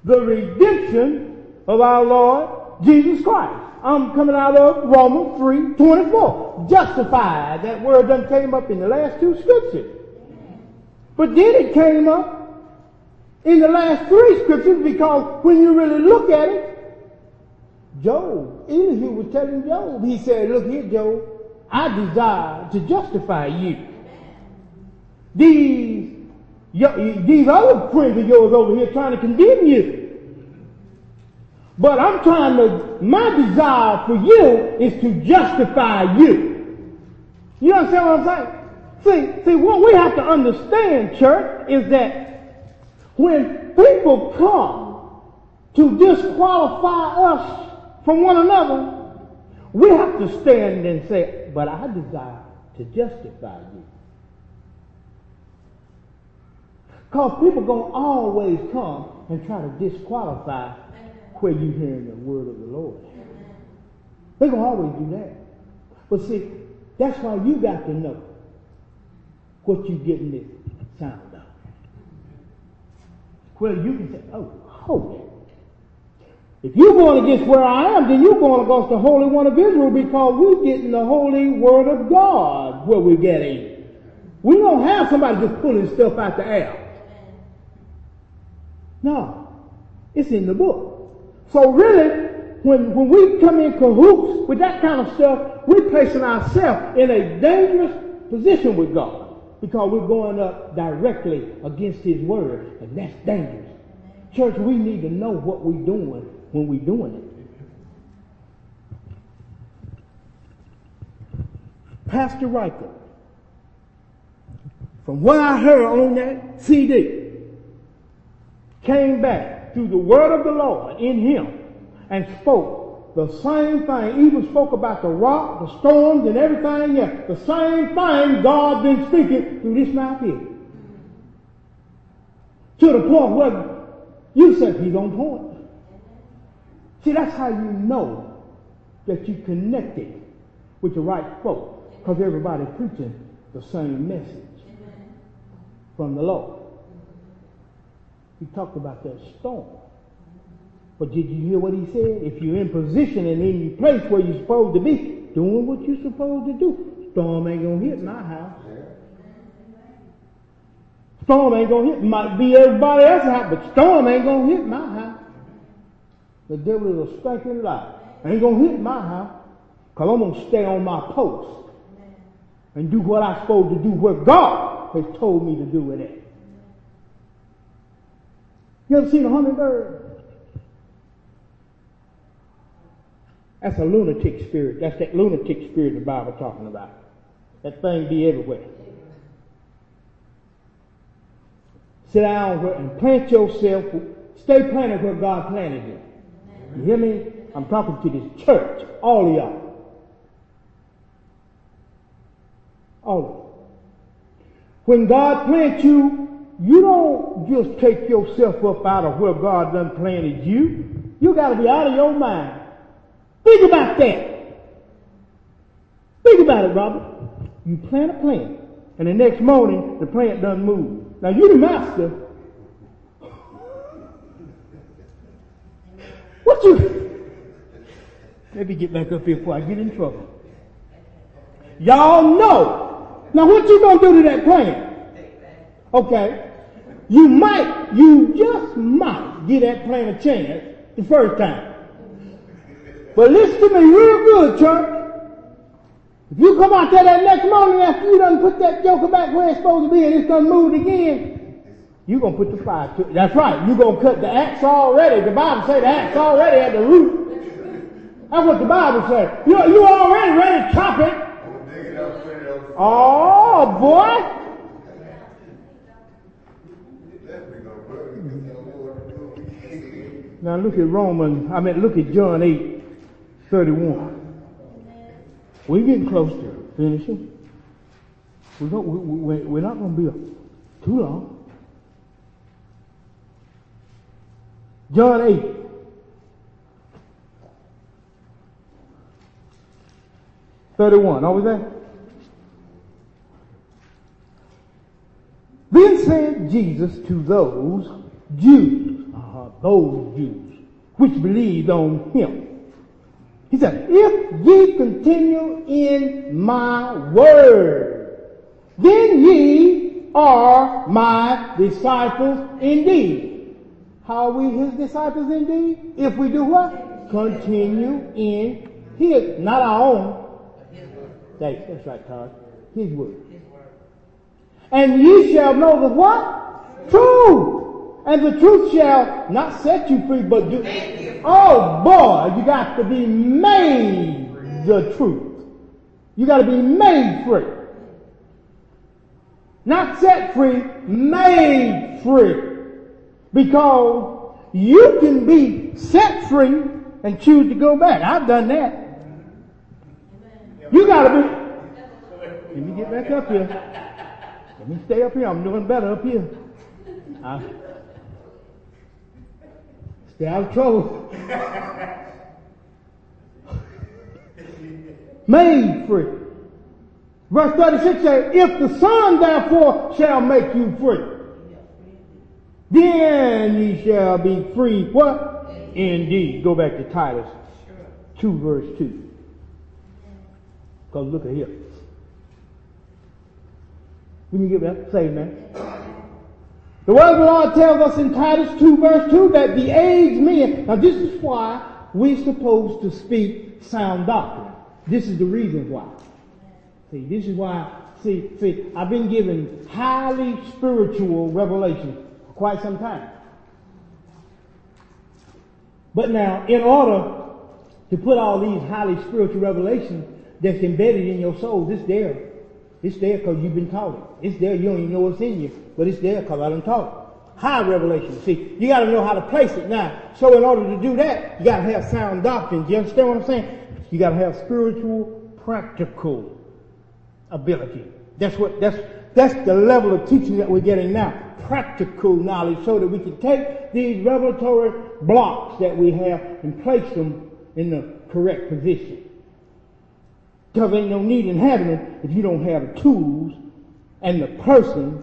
the 0.05 0.20
redemption 0.20 1.44
of 1.66 1.81
our 1.81 2.05
Lord 2.05 2.85
Jesus 2.85 3.25
Christ. 3.25 3.61
I'm 3.83 4.12
coming 4.14 4.35
out 4.35 4.57
of 4.57 4.88
Romans 4.88 5.38
3, 5.38 5.75
24. 5.75 6.66
Justified. 6.70 7.62
That 7.62 7.83
word 7.83 8.09
done 8.09 8.29
came 8.29 8.55
up 8.55 8.70
in 8.70 8.81
the 8.81 8.88
last 8.88 9.20
two 9.20 9.40
scriptures. 9.40 10.01
But 11.16 11.35
then 11.35 11.55
it 11.55 11.75
came 11.75 12.09
up 12.09 12.75
in 13.44 13.61
the 13.61 13.68
last 13.68 14.09
three 14.09 14.42
scriptures 14.44 14.83
because 14.83 15.44
when 15.44 15.61
you 15.61 15.75
really 15.75 16.01
look 16.01 16.31
at 16.31 16.49
it, 16.49 16.70
Job, 18.03 18.54
Elihu 18.68 19.11
was 19.11 19.33
telling 19.33 19.64
Job, 19.66 20.05
he 20.05 20.18
said, 20.18 20.50
look 20.50 20.66
here, 20.66 20.85
Job, 20.85 21.22
I 21.70 21.88
desire 22.07 22.70
to 22.72 22.81
justify 22.81 23.46
you. 23.46 23.87
These, 25.35 26.16
these 26.72 27.48
other 27.48 27.90
friends 27.90 28.18
of 28.18 28.29
yours 28.29 28.53
over 28.53 28.77
here 28.77 28.92
trying 28.92 29.12
to 29.12 29.18
condemn 29.18 29.66
you. 29.66 30.05
But 31.79 31.98
I'm 31.98 32.22
trying 32.22 32.57
to, 32.57 33.03
my 33.03 33.48
desire 33.48 34.07
for 34.07 34.14
you 34.14 34.77
is 34.79 35.00
to 35.00 35.24
justify 35.24 36.16
you. 36.16 36.55
You 37.61 37.74
understand 37.74 38.07
what 38.07 38.20
I'm 38.20 38.24
saying? 38.24 38.64
See, 39.05 39.44
see, 39.44 39.55
what 39.57 39.85
we 39.85 39.92
have 39.92 40.14
to 40.14 40.22
understand, 40.22 41.16
church, 41.18 41.68
is 41.68 41.88
that 41.90 42.74
when 43.16 43.74
people 43.77 44.35
come 44.38 44.85
to 45.74 45.98
disqualify 45.98 47.33
us 47.33 47.74
from 48.05 48.23
one 48.23 48.37
another, 48.37 49.03
we 49.73 49.88
have 49.90 50.19
to 50.19 50.40
stand 50.43 50.87
and 50.87 51.09
say, 51.09 51.51
but 51.55 51.69
I 51.69 51.87
desire 51.88 52.43
to 52.77 52.85
justify 52.85 53.59
you. 53.59 53.85
Because 57.11 57.40
people 57.40 57.62
going 57.62 57.90
to 57.90 57.97
always 57.97 58.59
come 58.73 59.27
and 59.29 59.45
try 59.47 59.61
to 59.62 59.69
disqualify 59.79 60.73
where 61.35 61.53
you're 61.53 61.73
hearing 61.73 62.07
the 62.09 62.17
word 62.17 62.49
of 62.49 62.59
the 62.59 62.67
Lord. 62.67 63.05
They're 64.38 64.51
going 64.51 64.62
to 64.62 64.69
always 64.69 64.99
do 64.99 65.17
that. 65.17 65.33
But 66.11 66.23
see, 66.23 66.51
that's 66.99 67.19
why 67.21 67.37
you 67.37 67.57
got 67.57 67.87
to 67.87 67.95
know 67.95 68.23
what 69.64 69.88
you're 69.88 69.99
getting 69.99 70.31
this 70.33 70.99
sound 70.99 71.35
of. 71.35 71.43
Well, 73.61 73.77
you 73.77 73.97
can 73.97 74.12
say, 74.12 74.21
oh, 74.33 74.53
holy. 74.67 75.21
If 76.64 76.74
you're 76.74 76.94
going 76.94 77.22
against 77.22 77.46
where 77.46 77.62
I 77.62 77.98
am, 77.98 78.09
then 78.09 78.22
you're 78.22 78.40
going 78.40 78.64
against 78.64 78.88
the 78.88 78.98
Holy 78.98 79.27
One 79.27 79.46
of 79.46 79.59
Israel 79.59 79.90
because 79.90 80.35
we're 80.40 80.64
getting 80.64 80.92
the 80.92 81.05
Holy 81.05 81.50
Word 81.50 81.88
of 81.88 82.09
God 82.09 82.88
where 82.88 82.98
we're 82.98 83.18
getting. 83.18 83.85
We 84.42 84.57
don't 84.57 84.83
have 84.83 85.11
somebody 85.11 85.46
just 85.46 85.61
pulling 85.61 85.94
stuff 85.94 86.18
out 86.18 86.38
the 86.38 86.46
air. 86.46 86.81
No. 89.03 89.46
It's 90.14 90.31
in 90.31 90.46
the 90.46 90.55
book. 90.55 91.44
So 91.53 91.70
really, 91.70 92.31
when, 92.62 92.94
when 92.94 93.11
we 93.11 93.40
come 93.40 93.61
in 93.61 93.74
cahoots 93.74 94.48
with 94.48 94.59
that 94.61 94.81
kind 94.81 95.07
of 95.07 95.14
stuff, 95.16 95.64
we're 95.66 95.90
placing 95.90 96.22
ourselves 96.22 96.98
in 96.98 97.11
a 97.11 97.40
dangerous 97.40 97.92
position 98.31 98.74
with 98.77 98.94
God 98.94 99.61
because 99.61 99.92
we're 99.92 100.07
going 100.07 100.40
up 100.40 100.74
directly 100.74 101.46
against 101.62 102.00
His 102.00 102.22
Word, 102.22 102.81
and 102.81 102.96
that's 102.96 103.14
dangerous. 103.27 103.70
Church, 104.35 104.57
we 104.57 104.77
need 104.77 105.03
to 105.03 105.11
know 105.11 105.31
what 105.31 105.61
we're 105.61 105.85
doing 105.85 106.34
when 106.55 106.69
we're 106.69 106.79
doing 106.79 107.14
it. 107.17 107.25
Pastor 112.09 112.47
Riker, 112.47 112.90
from 115.05 115.21
what 115.21 115.40
I 115.40 115.59
heard 115.59 115.85
on 115.85 116.14
that 116.14 116.62
CD, 116.62 117.33
came 118.85 119.21
back 119.21 119.75
through 119.75 119.88
the 119.88 119.97
word 119.97 120.38
of 120.38 120.45
the 120.45 120.53
Lord 120.53 121.01
in 121.01 121.19
him 121.19 121.59
and 122.09 122.25
spoke 122.40 123.17
the 123.17 123.27
same 123.43 123.85
thing. 123.85 124.27
Even 124.27 124.49
spoke 124.51 124.73
about 124.73 125.03
the 125.03 125.09
rock, 125.09 125.67
the 125.67 125.79
storms, 125.81 126.29
and 126.29 126.37
everything 126.37 126.99
else. 126.99 127.27
The 127.27 127.47
same 127.47 127.88
thing 127.88 128.43
God 128.43 128.85
been 128.85 129.09
speaking 129.09 129.61
through 129.61 129.85
this 129.85 129.93
mouth 129.93 130.21
here. 130.21 130.40
To 132.79 132.93
the 132.93 133.09
point 133.09 133.33
where 133.33 133.87
you 134.35 134.57
said 134.57 134.81
he's 134.81 134.95
on 134.95 135.17
point. 135.17 135.54
See, 137.05 137.12
that's 137.12 137.35
how 137.35 137.49
you 137.49 137.71
know 137.71 138.43
that 139.07 139.29
you 139.29 139.43
connected 139.45 140.23
with 140.81 140.95
the 140.95 141.01
right 141.01 141.43
folk. 141.43 141.93
Because 141.99 142.21
everybody 142.23 142.64
preaching 142.77 143.14
the 143.53 143.62
same 143.71 144.09
message 144.09 144.45
from 145.97 146.14
the 146.14 146.23
Lord. 146.23 146.61
He 148.40 148.47
talked 148.47 148.77
about 148.77 149.05
that 149.05 149.19
storm. 149.38 149.67
But 150.99 151.12
did 151.12 151.29
you 151.29 151.49
hear 151.49 151.59
what 151.59 151.75
he 151.75 151.87
said? 151.93 152.23
If 152.23 152.43
you're 152.43 152.57
in 152.57 152.71
position 152.71 153.27
and 153.27 153.43
in 153.43 153.61
your 153.69 153.77
place 153.77 154.03
where 154.11 154.21
you're 154.21 154.40
supposed 154.40 154.75
to 154.75 154.81
be, 154.81 155.29
doing 155.35 155.67
what 155.67 155.83
you're 155.87 156.03
supposed 156.03 156.47
to 156.47 156.53
do, 156.55 157.09
storm 157.12 157.47
ain't 157.49 157.62
gonna 157.62 157.85
hit 157.85 158.03
my 158.03 158.23
house. 158.23 158.53
Storm 161.25 161.55
ain't 161.55 161.71
gonna 161.71 161.95
hit. 161.95 162.03
Might 162.03 162.38
be 162.38 162.55
everybody 162.55 163.05
else's 163.05 163.31
house, 163.31 163.47
but 163.51 163.73
storm 163.73 164.09
ain't 164.09 164.25
gonna 164.25 164.47
hit 164.47 164.67
my 164.67 165.01
house. 165.01 165.13
The 166.49 166.57
devil 166.57 167.03
is 167.03 167.11
a 167.11 167.21
stinking 167.21 167.63
lie. 167.63 168.01
Ain't 168.25 168.41
gonna 168.41 168.69
hit 168.69 168.81
my 168.81 169.01
house. 169.01 169.41
Cause 169.95 170.09
I'm 170.11 170.21
gonna 170.21 170.49
stay 170.49 170.65
on 170.65 170.83
my 170.83 171.13
post 171.13 171.71
and 172.75 172.91
do 172.91 173.01
what 173.01 173.23
I'm 173.23 173.41
supposed 173.43 173.77
to 173.77 173.83
do 173.83 173.91
what 173.91 174.25
God 174.25 174.91
has 174.95 175.05
told 175.19 175.47
me 175.47 175.57
to 175.57 175.65
do 175.65 175.83
with 175.83 176.01
it. 176.01 176.23
You 178.89 178.99
ever 178.99 179.09
seen 179.09 179.25
a 179.25 179.31
hummingbird? 179.31 180.01
That's 183.61 183.79
a 183.79 183.85
lunatic 183.85 184.41
spirit. 184.43 184.81
That's 184.81 184.99
that 184.99 185.15
lunatic 185.15 185.71
spirit 185.71 185.95
the 185.95 186.01
Bible 186.01 186.33
talking 186.33 186.67
about. 186.67 186.91
That 187.63 187.81
thing 187.81 188.09
be 188.09 188.27
everywhere. 188.27 188.61
Sit 192.11 192.21
down 192.21 192.65
and 192.67 192.99
plant 192.99 193.31
yourself. 193.31 193.87
Stay 194.37 194.65
planted 194.65 195.03
where 195.03 195.15
God 195.15 195.49
planted 195.49 195.89
you. 195.89 196.01
You 196.77 196.83
hear 196.85 196.96
me? 196.96 197.33
I'm 197.55 197.66
talking 197.66 198.11
to 198.11 198.18
this 198.18 198.44
church. 198.44 198.87
All 199.00 199.29
of 199.29 199.35
y'all. 199.35 199.88
All 203.03 203.18
of 203.18 203.24
you. 203.24 203.40
When 204.85 205.07
God 205.07 205.46
plants 205.46 205.85
you 205.85 206.24
you 206.61 206.81
don't 206.83 207.48
just 207.48 207.81
take 207.81 208.09
yourself 208.09 208.64
up 208.64 208.87
out 208.87 209.05
of 209.05 209.18
where 209.18 209.35
God 209.35 209.72
done 209.72 209.90
planted 209.96 210.46
you. 210.46 211.12
You 211.20 211.35
got 211.35 211.50
to 211.50 211.57
be 211.57 211.68
out 211.68 211.88
of 211.88 211.94
your 211.94 212.12
mind. 212.12 212.61
Think 213.42 213.62
about 213.66 213.98
that. 213.98 214.31
Think 216.22 216.40
about 216.40 216.64
it, 216.64 216.68
Robert. 216.68 217.50
You 217.66 217.77
plant 217.77 218.11
a 218.12 218.14
plant, 218.14 218.59
and 218.98 219.09
the 219.09 219.14
next 219.14 219.40
morning 219.40 219.98
the 219.98 220.07
plant 220.07 220.42
doesn't 220.42 220.64
move. 220.64 221.20
Now 221.22 221.31
you 221.31 221.48
the 221.48 221.57
master. 221.57 222.24
What 226.45 226.63
you? 226.63 226.75
Let 228.55 228.69
me 228.69 228.75
get 228.75 228.93
back 228.93 229.11
up 229.11 229.27
here 229.27 229.37
before 229.37 229.55
I 229.55 229.61
get 229.61 229.79
in 229.79 229.97
trouble. 229.97 230.29
Y'all 231.81 232.23
know. 232.39 233.25
Now 233.35 233.47
what 233.47 233.69
you 233.69 233.81
gonna 233.81 234.01
do 234.01 234.23
to 234.23 234.29
that 234.29 234.45
plant? 234.45 234.97
Okay. 235.93 236.51
You 237.09 237.29
might, 237.29 237.93
you 237.95 238.35
just 238.37 238.77
might 238.77 239.47
get 239.47 239.61
that 239.61 239.85
plant 239.87 240.19
a 240.19 240.23
chance 240.23 240.77
the 240.97 241.05
first 241.05 241.39
time. 241.39 241.75
But 243.15 243.31
listen 243.31 243.61
to 243.61 243.69
me 243.69 243.85
real 243.85 244.25
good, 244.25 244.59
church. 244.59 244.95
If 246.31 246.39
you 246.39 246.57
come 246.57 246.73
out 246.73 246.91
there 246.91 247.05
that 247.05 247.23
next 247.23 247.45
morning 247.45 247.81
after 247.81 248.11
you 248.11 248.19
done 248.19 248.41
put 248.41 248.59
that 248.59 248.83
joker 248.83 249.09
back 249.09 249.35
where 249.35 249.49
it's 249.49 249.59
supposed 249.59 249.91
to 249.91 249.95
be 249.95 250.05
and 250.05 250.15
it's 250.15 250.29
done 250.29 250.49
moved 250.49 250.75
again, 250.75 251.34
you're 252.07 252.21
going 252.21 252.37
to 252.37 252.45
put 252.45 252.57
the 252.57 252.62
fire 252.62 252.95
to 252.97 253.09
it. 253.09 253.14
That's 253.14 253.35
right. 253.35 253.67
You're 253.67 253.77
going 253.77 253.97
to 253.97 254.03
cut 254.03 254.21
the 254.21 254.31
axe 254.31 254.62
already. 254.62 255.25
The 255.25 255.31
Bible 255.31 255.67
say 255.67 255.81
the 255.81 255.87
axe 255.87 256.17
already 256.17 256.61
at 256.61 256.73
the 256.73 256.81
root. 256.87 257.25
That's 258.31 258.47
what 258.47 258.59
the 258.59 258.67
Bible 258.67 259.09
says. 259.09 259.47
You, 259.47 259.57
you 259.73 259.87
already 259.87 260.38
ready 260.38 260.69
to 260.69 260.75
chop 260.75 261.01
it. 261.01 261.14
Oh, 262.77 263.79
boy. 263.79 264.35
Now 270.43 270.57
look 270.57 270.75
at 270.75 270.87
Romans, 270.87 271.51
I 271.51 271.61
mean, 271.61 271.81
look 271.81 271.97
at 271.97 272.12
John 272.12 272.43
8, 272.43 272.83
31. 273.51 274.45
We're 275.67 275.87
getting 275.87 276.07
close 276.07 276.31
to 276.31 276.73
finishing. 276.77 277.31
We 278.61 278.69
don't, 278.69 278.87
we, 278.87 279.38
we, 279.38 279.43
we're 279.45 279.62
not 279.62 279.79
going 279.79 279.97
to 279.97 280.03
be 280.03 280.35
too 280.85 281.01
long. 281.01 281.34
John 284.95 285.21
8. 285.23 285.55
Thirty-one. 290.77 291.25
Are 291.25 291.33
we 291.33 291.43
there. 291.43 291.73
Then 295.71 295.99
said 296.05 296.51
Jesus 296.51 297.07
to 297.09 297.23
those 297.23 297.91
Jews, 298.37 299.07
uh, 299.15 299.49
those 299.61 300.17
Jews, 300.17 300.59
which 300.97 301.21
believed 301.21 301.71
on 301.71 302.11
him. 302.13 302.73
He 303.51 303.59
said, 303.59 303.87
if 303.89 304.47
ye 304.47 304.77
continue 304.77 305.65
in 305.67 306.41
my 306.41 307.13
word, 307.13 308.21
then 308.79 309.25
ye 309.25 310.11
are 310.15 310.87
my 310.89 311.55
disciples 311.57 312.39
indeed. 312.61 313.34
How 314.07 314.27
are 314.27 314.33
we 314.33 314.59
his 314.59 314.75
disciples 314.75 315.33
indeed? 315.33 315.95
If 315.97 316.17
we 316.17 316.29
do 316.29 316.45
what? 316.45 317.11
Continue 317.11 318.12
in 318.14 318.71
his, 318.99 319.38
not 319.38 319.62
our 319.62 319.83
own. 319.83 320.25
That's, 321.40 321.67
that's 321.67 321.87
right, 321.87 322.07
Todd. 322.07 322.35
His 322.75 322.90
word. 322.93 323.17
And 324.71 325.03
ye 325.03 325.33
shall 325.33 325.55
know 325.55 325.81
the 325.81 325.95
what? 325.95 326.90
Truth. 326.90 327.64
And 328.07 328.27
the 328.27 328.38
truth 328.38 328.73
shall 328.73 329.31
not 329.31 329.62
set 329.62 329.90
you 329.90 330.07
free, 330.07 330.23
but 330.23 330.51
do. 330.51 330.62
Oh 331.25 331.83
boy, 331.83 332.37
you 332.37 332.45
got 332.45 332.77
to 332.77 332.85
be 332.85 333.07
made 333.07 334.64
the 334.67 334.95
truth. 334.97 335.45
You 336.17 336.27
got 336.27 336.38
to 336.38 336.45
be 336.45 336.61
made 336.61 337.25
free. 337.27 337.47
Not 339.64 339.99
set 339.99 340.35
free, 340.35 340.62
made 340.87 342.01
free. 342.03 342.54
Because 343.35 344.37
you 344.53 344.99
can 345.01 345.27
be 345.27 345.77
set 345.77 346.29
free 346.29 346.62
and 347.03 347.20
choose 347.20 347.49
to 347.49 347.55
go 347.55 347.77
back. 347.77 348.01
I've 348.03 348.27
done 348.27 348.49
that. 348.49 349.01
You 350.73 350.87
gotta 350.87 351.11
be. 351.11 351.29
Let 352.55 352.57
me 352.57 352.77
get 352.77 352.90
back 352.90 353.11
up 353.11 353.29
here. 353.29 353.49
Let 354.61 354.68
me 354.68 354.79
stay 354.87 355.03
up 355.03 355.12
here. 355.12 355.27
I'm 355.27 355.42
doing 355.42 355.66
better 355.66 355.92
up 355.92 356.05
here. 356.05 356.27
I, 357.23 357.42
stay 360.14 360.27
out 360.27 360.44
of 360.44 360.53
trouble. 360.55 361.12
Made 365.27 365.87
free. 365.87 366.07
Verse 367.31 367.57
36 367.57 368.03
says, 368.03 368.31
If 368.35 368.59
the 368.61 368.79
Son 368.79 369.20
therefore 369.20 369.94
shall 369.97 370.20
make 370.20 370.55
you 370.55 370.77
free, 370.79 371.13
then 372.70 373.61
ye 373.61 373.85
shall 373.85 374.18
be 374.18 374.46
free. 374.55 374.90
What? 374.90 375.50
Indeed. 375.74 376.42
Go 376.44 376.55
back 376.55 376.72
to 376.72 376.85
Titus 376.92 377.29
2 378.20 378.38
verse 378.38 378.79
2. 378.79 379.11
Because 380.87 381.12
look 381.12 381.24
at 381.27 381.33
here. 381.33 381.48
When 384.31 384.48
you 384.48 384.59
get 384.59 384.61
that, 384.62 384.92
say 384.92 385.09
man. 385.09 385.44
The 386.87 386.92
word 386.92 387.12
of 387.12 387.18
the 387.18 387.24
Lord 387.24 387.55
tells 387.55 387.92
us 387.92 387.98
in 387.98 388.12
Titus 388.12 388.59
2 388.59 388.77
verse 388.77 389.11
2 389.11 389.29
that 389.31 389.57
the 389.57 389.70
aged 389.70 390.20
men, 390.20 390.66
now 390.66 390.77
this 390.77 390.96
is 390.96 391.20
why 391.22 391.88
we're 391.94 392.22
supposed 392.24 392.83
to 392.83 392.90
speak 392.90 393.62
sound 393.62 394.07
doctrine. 394.07 394.53
This 394.87 395.09
is 395.09 395.18
the 395.18 395.24
reason 395.24 395.70
why. 395.70 395.88
See, 396.90 397.05
this 397.07 397.27
is 397.27 397.37
why, 397.37 397.72
see, 398.03 398.31
see, 398.38 398.66
I've 398.77 398.90
been 398.90 399.09
given 399.09 399.66
highly 399.70 400.38
spiritual 400.50 401.33
revelation 401.33 402.04
quite 402.35 402.62
some 402.62 402.79
time. 402.79 403.11
But 405.94 406.11
now, 406.11 406.47
in 406.47 406.62
order 406.62 407.23
to 407.90 407.97
put 407.97 408.18
all 408.18 408.40
these 408.40 408.68
highly 408.68 409.01
spiritual 409.05 409.40
revelations 409.40 410.05
that's 410.40 410.59
embedded 410.59 411.07
in 411.07 411.20
your 411.20 411.38
soul, 411.38 411.70
it's 411.70 411.87
there. 411.87 412.31
It's 412.83 412.99
there 412.99 413.18
because 413.18 413.42
you've 413.42 413.55
been 413.55 413.70
taught 413.70 414.18
it. 414.20 414.29
It's 414.29 414.40
there, 414.40 414.55
you 414.55 414.64
don't 414.64 414.79
even 414.79 414.92
know 414.92 415.01
what's 415.01 415.20
in 415.20 415.40
you, 415.40 415.73
but 415.77 415.87
it's 415.88 416.01
there 416.01 416.20
because 416.23 416.40
I 416.40 416.49
done 416.51 416.62
taught 416.62 417.01
it. 417.37 417.40
High 417.40 417.66
revelation. 417.66 418.23
See, 418.23 418.57
you 418.59 418.68
gotta 418.68 418.87
know 418.87 419.05
how 419.05 419.14
to 419.14 419.23
place 419.23 419.53
it 419.53 419.68
now. 419.68 420.01
So 420.16 420.37
in 420.37 420.44
order 420.44 420.64
to 420.64 420.83
do 420.83 420.97
that, 420.97 421.40
you 421.40 421.47
gotta 421.47 421.62
have 421.62 421.85
sound 421.90 422.23
doctrine. 422.23 422.64
Do 422.64 422.73
you 422.73 422.79
understand 422.79 423.09
what 423.09 423.16
I'm 423.18 423.27
saying? 423.27 423.59
You 423.90 423.99
gotta 423.99 424.16
have 424.16 424.37
spiritual, 424.37 425.33
practical 425.44 426.38
ability. 427.31 427.85
That's 428.18 428.38
what, 428.38 428.61
that's, 428.61 428.79
that's 429.14 429.35
the 429.47 429.55
level 429.55 429.94
of 429.94 430.09
teaching 430.09 430.37
that 430.38 430.51
we're 430.51 430.61
getting 430.61 430.92
now. 430.92 431.34
Practical 431.47 432.17
knowledge 432.17 432.65
so 432.65 432.79
that 432.79 432.87
we 432.87 432.99
can 432.99 433.17
take 433.19 433.73
these 433.73 434.05
revelatory 434.05 434.73
blocks 435.03 435.61
that 435.61 435.77
we 435.77 435.91
have 435.91 436.21
and 436.43 436.63
place 436.63 436.89
them 436.95 437.31
in 437.57 437.71
the 437.71 437.95
correct 438.11 438.49
position. 438.49 439.09
Because 440.53 440.73
ain't 440.73 440.91
no 440.91 441.01
need 441.01 441.27
in 441.27 441.39
having 441.39 441.69
it 441.69 442.05
if 442.05 442.11
you 442.13 442.23
don't 442.23 442.45
have 442.45 442.75
the 442.75 442.81
tools 442.81 443.33
and 444.03 444.23
the 444.23 444.29
person 444.43 445.03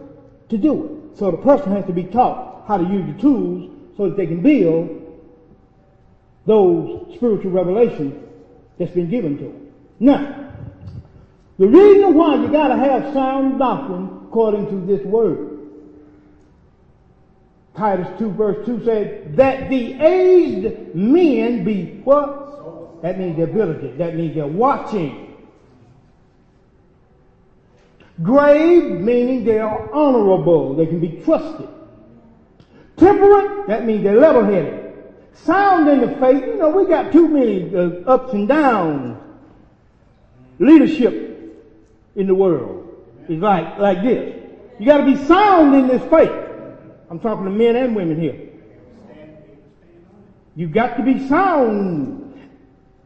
to 0.50 0.58
do 0.58 0.86
it. 0.86 1.18
So 1.18 1.32
the 1.32 1.38
person 1.38 1.74
has 1.74 1.86
to 1.88 1.94
be 1.94 2.06
taught 2.06 2.66
how 2.68 2.78
to 2.78 2.84
use 2.84 3.14
the 3.14 3.22
tools 3.22 3.70
so 3.98 4.10
that 4.10 4.18
they 4.18 4.28
can 4.28 4.42
build 4.42 4.98
those 6.46 7.16
spiritual 7.16 7.52
revelations 7.52 8.16
that's 8.80 8.92
been 8.92 9.10
given 9.10 9.38
to 9.38 9.44
them. 9.44 9.68
Now, 10.00 10.54
the 11.60 11.68
reason 11.68 12.16
why 12.16 12.36
you 12.36 12.52
gotta 12.52 12.78
have 12.78 13.14
sound 13.14 13.60
doctrine 13.60 14.22
according 14.28 14.68
to 14.68 14.86
this 14.86 15.06
word. 15.06 15.51
Titus 17.76 18.08
2 18.20 18.32
verse 18.32 18.66
2 18.66 18.86
said, 18.86 19.36
that 19.38 19.70
the 19.70 19.94
aged 20.02 20.94
men 20.94 21.64
be 21.64 22.02
what? 22.04 23.02
That 23.02 23.18
means 23.18 23.38
they're 23.38 23.46
ability. 23.46 23.92
That 23.98 24.16
means 24.16 24.36
they're 24.36 24.46
watching. 24.46 25.36
Grave, 28.22 29.00
meaning 29.00 29.44
they 29.44 29.60
are 29.60 29.92
honorable. 29.92 30.76
They 30.76 30.86
can 30.86 31.00
be 31.00 31.22
trusted. 31.24 31.68
Temperate, 32.98 33.68
that 33.68 33.86
means 33.86 34.04
they're 34.04 34.20
level-headed. 34.20 34.94
Sound 35.34 35.88
in 35.90 36.02
the 36.02 36.16
faith, 36.18 36.44
you 36.46 36.58
know, 36.58 36.70
we 36.70 36.86
got 36.86 37.12
too 37.12 37.28
many 37.28 37.74
uh, 37.74 38.08
ups 38.08 38.34
and 38.34 38.48
downs. 38.48 39.18
Leadership 40.60 41.58
in 42.16 42.28
the 42.28 42.36
world 42.36 42.94
is 43.28 43.40
like, 43.40 43.80
like 43.80 44.04
this. 44.04 44.36
You 44.78 44.86
gotta 44.86 45.06
be 45.06 45.16
sound 45.26 45.74
in 45.74 45.88
this 45.88 46.04
faith. 46.12 46.51
I'm 47.12 47.19
talking 47.19 47.43
to 47.43 47.52
men 47.52 47.76
and 47.76 47.93
women 47.93 48.17
here. 48.17 48.47
You 50.56 50.67
got 50.67 50.95
to 50.95 51.04
be 51.04 51.28
sound 51.28 52.39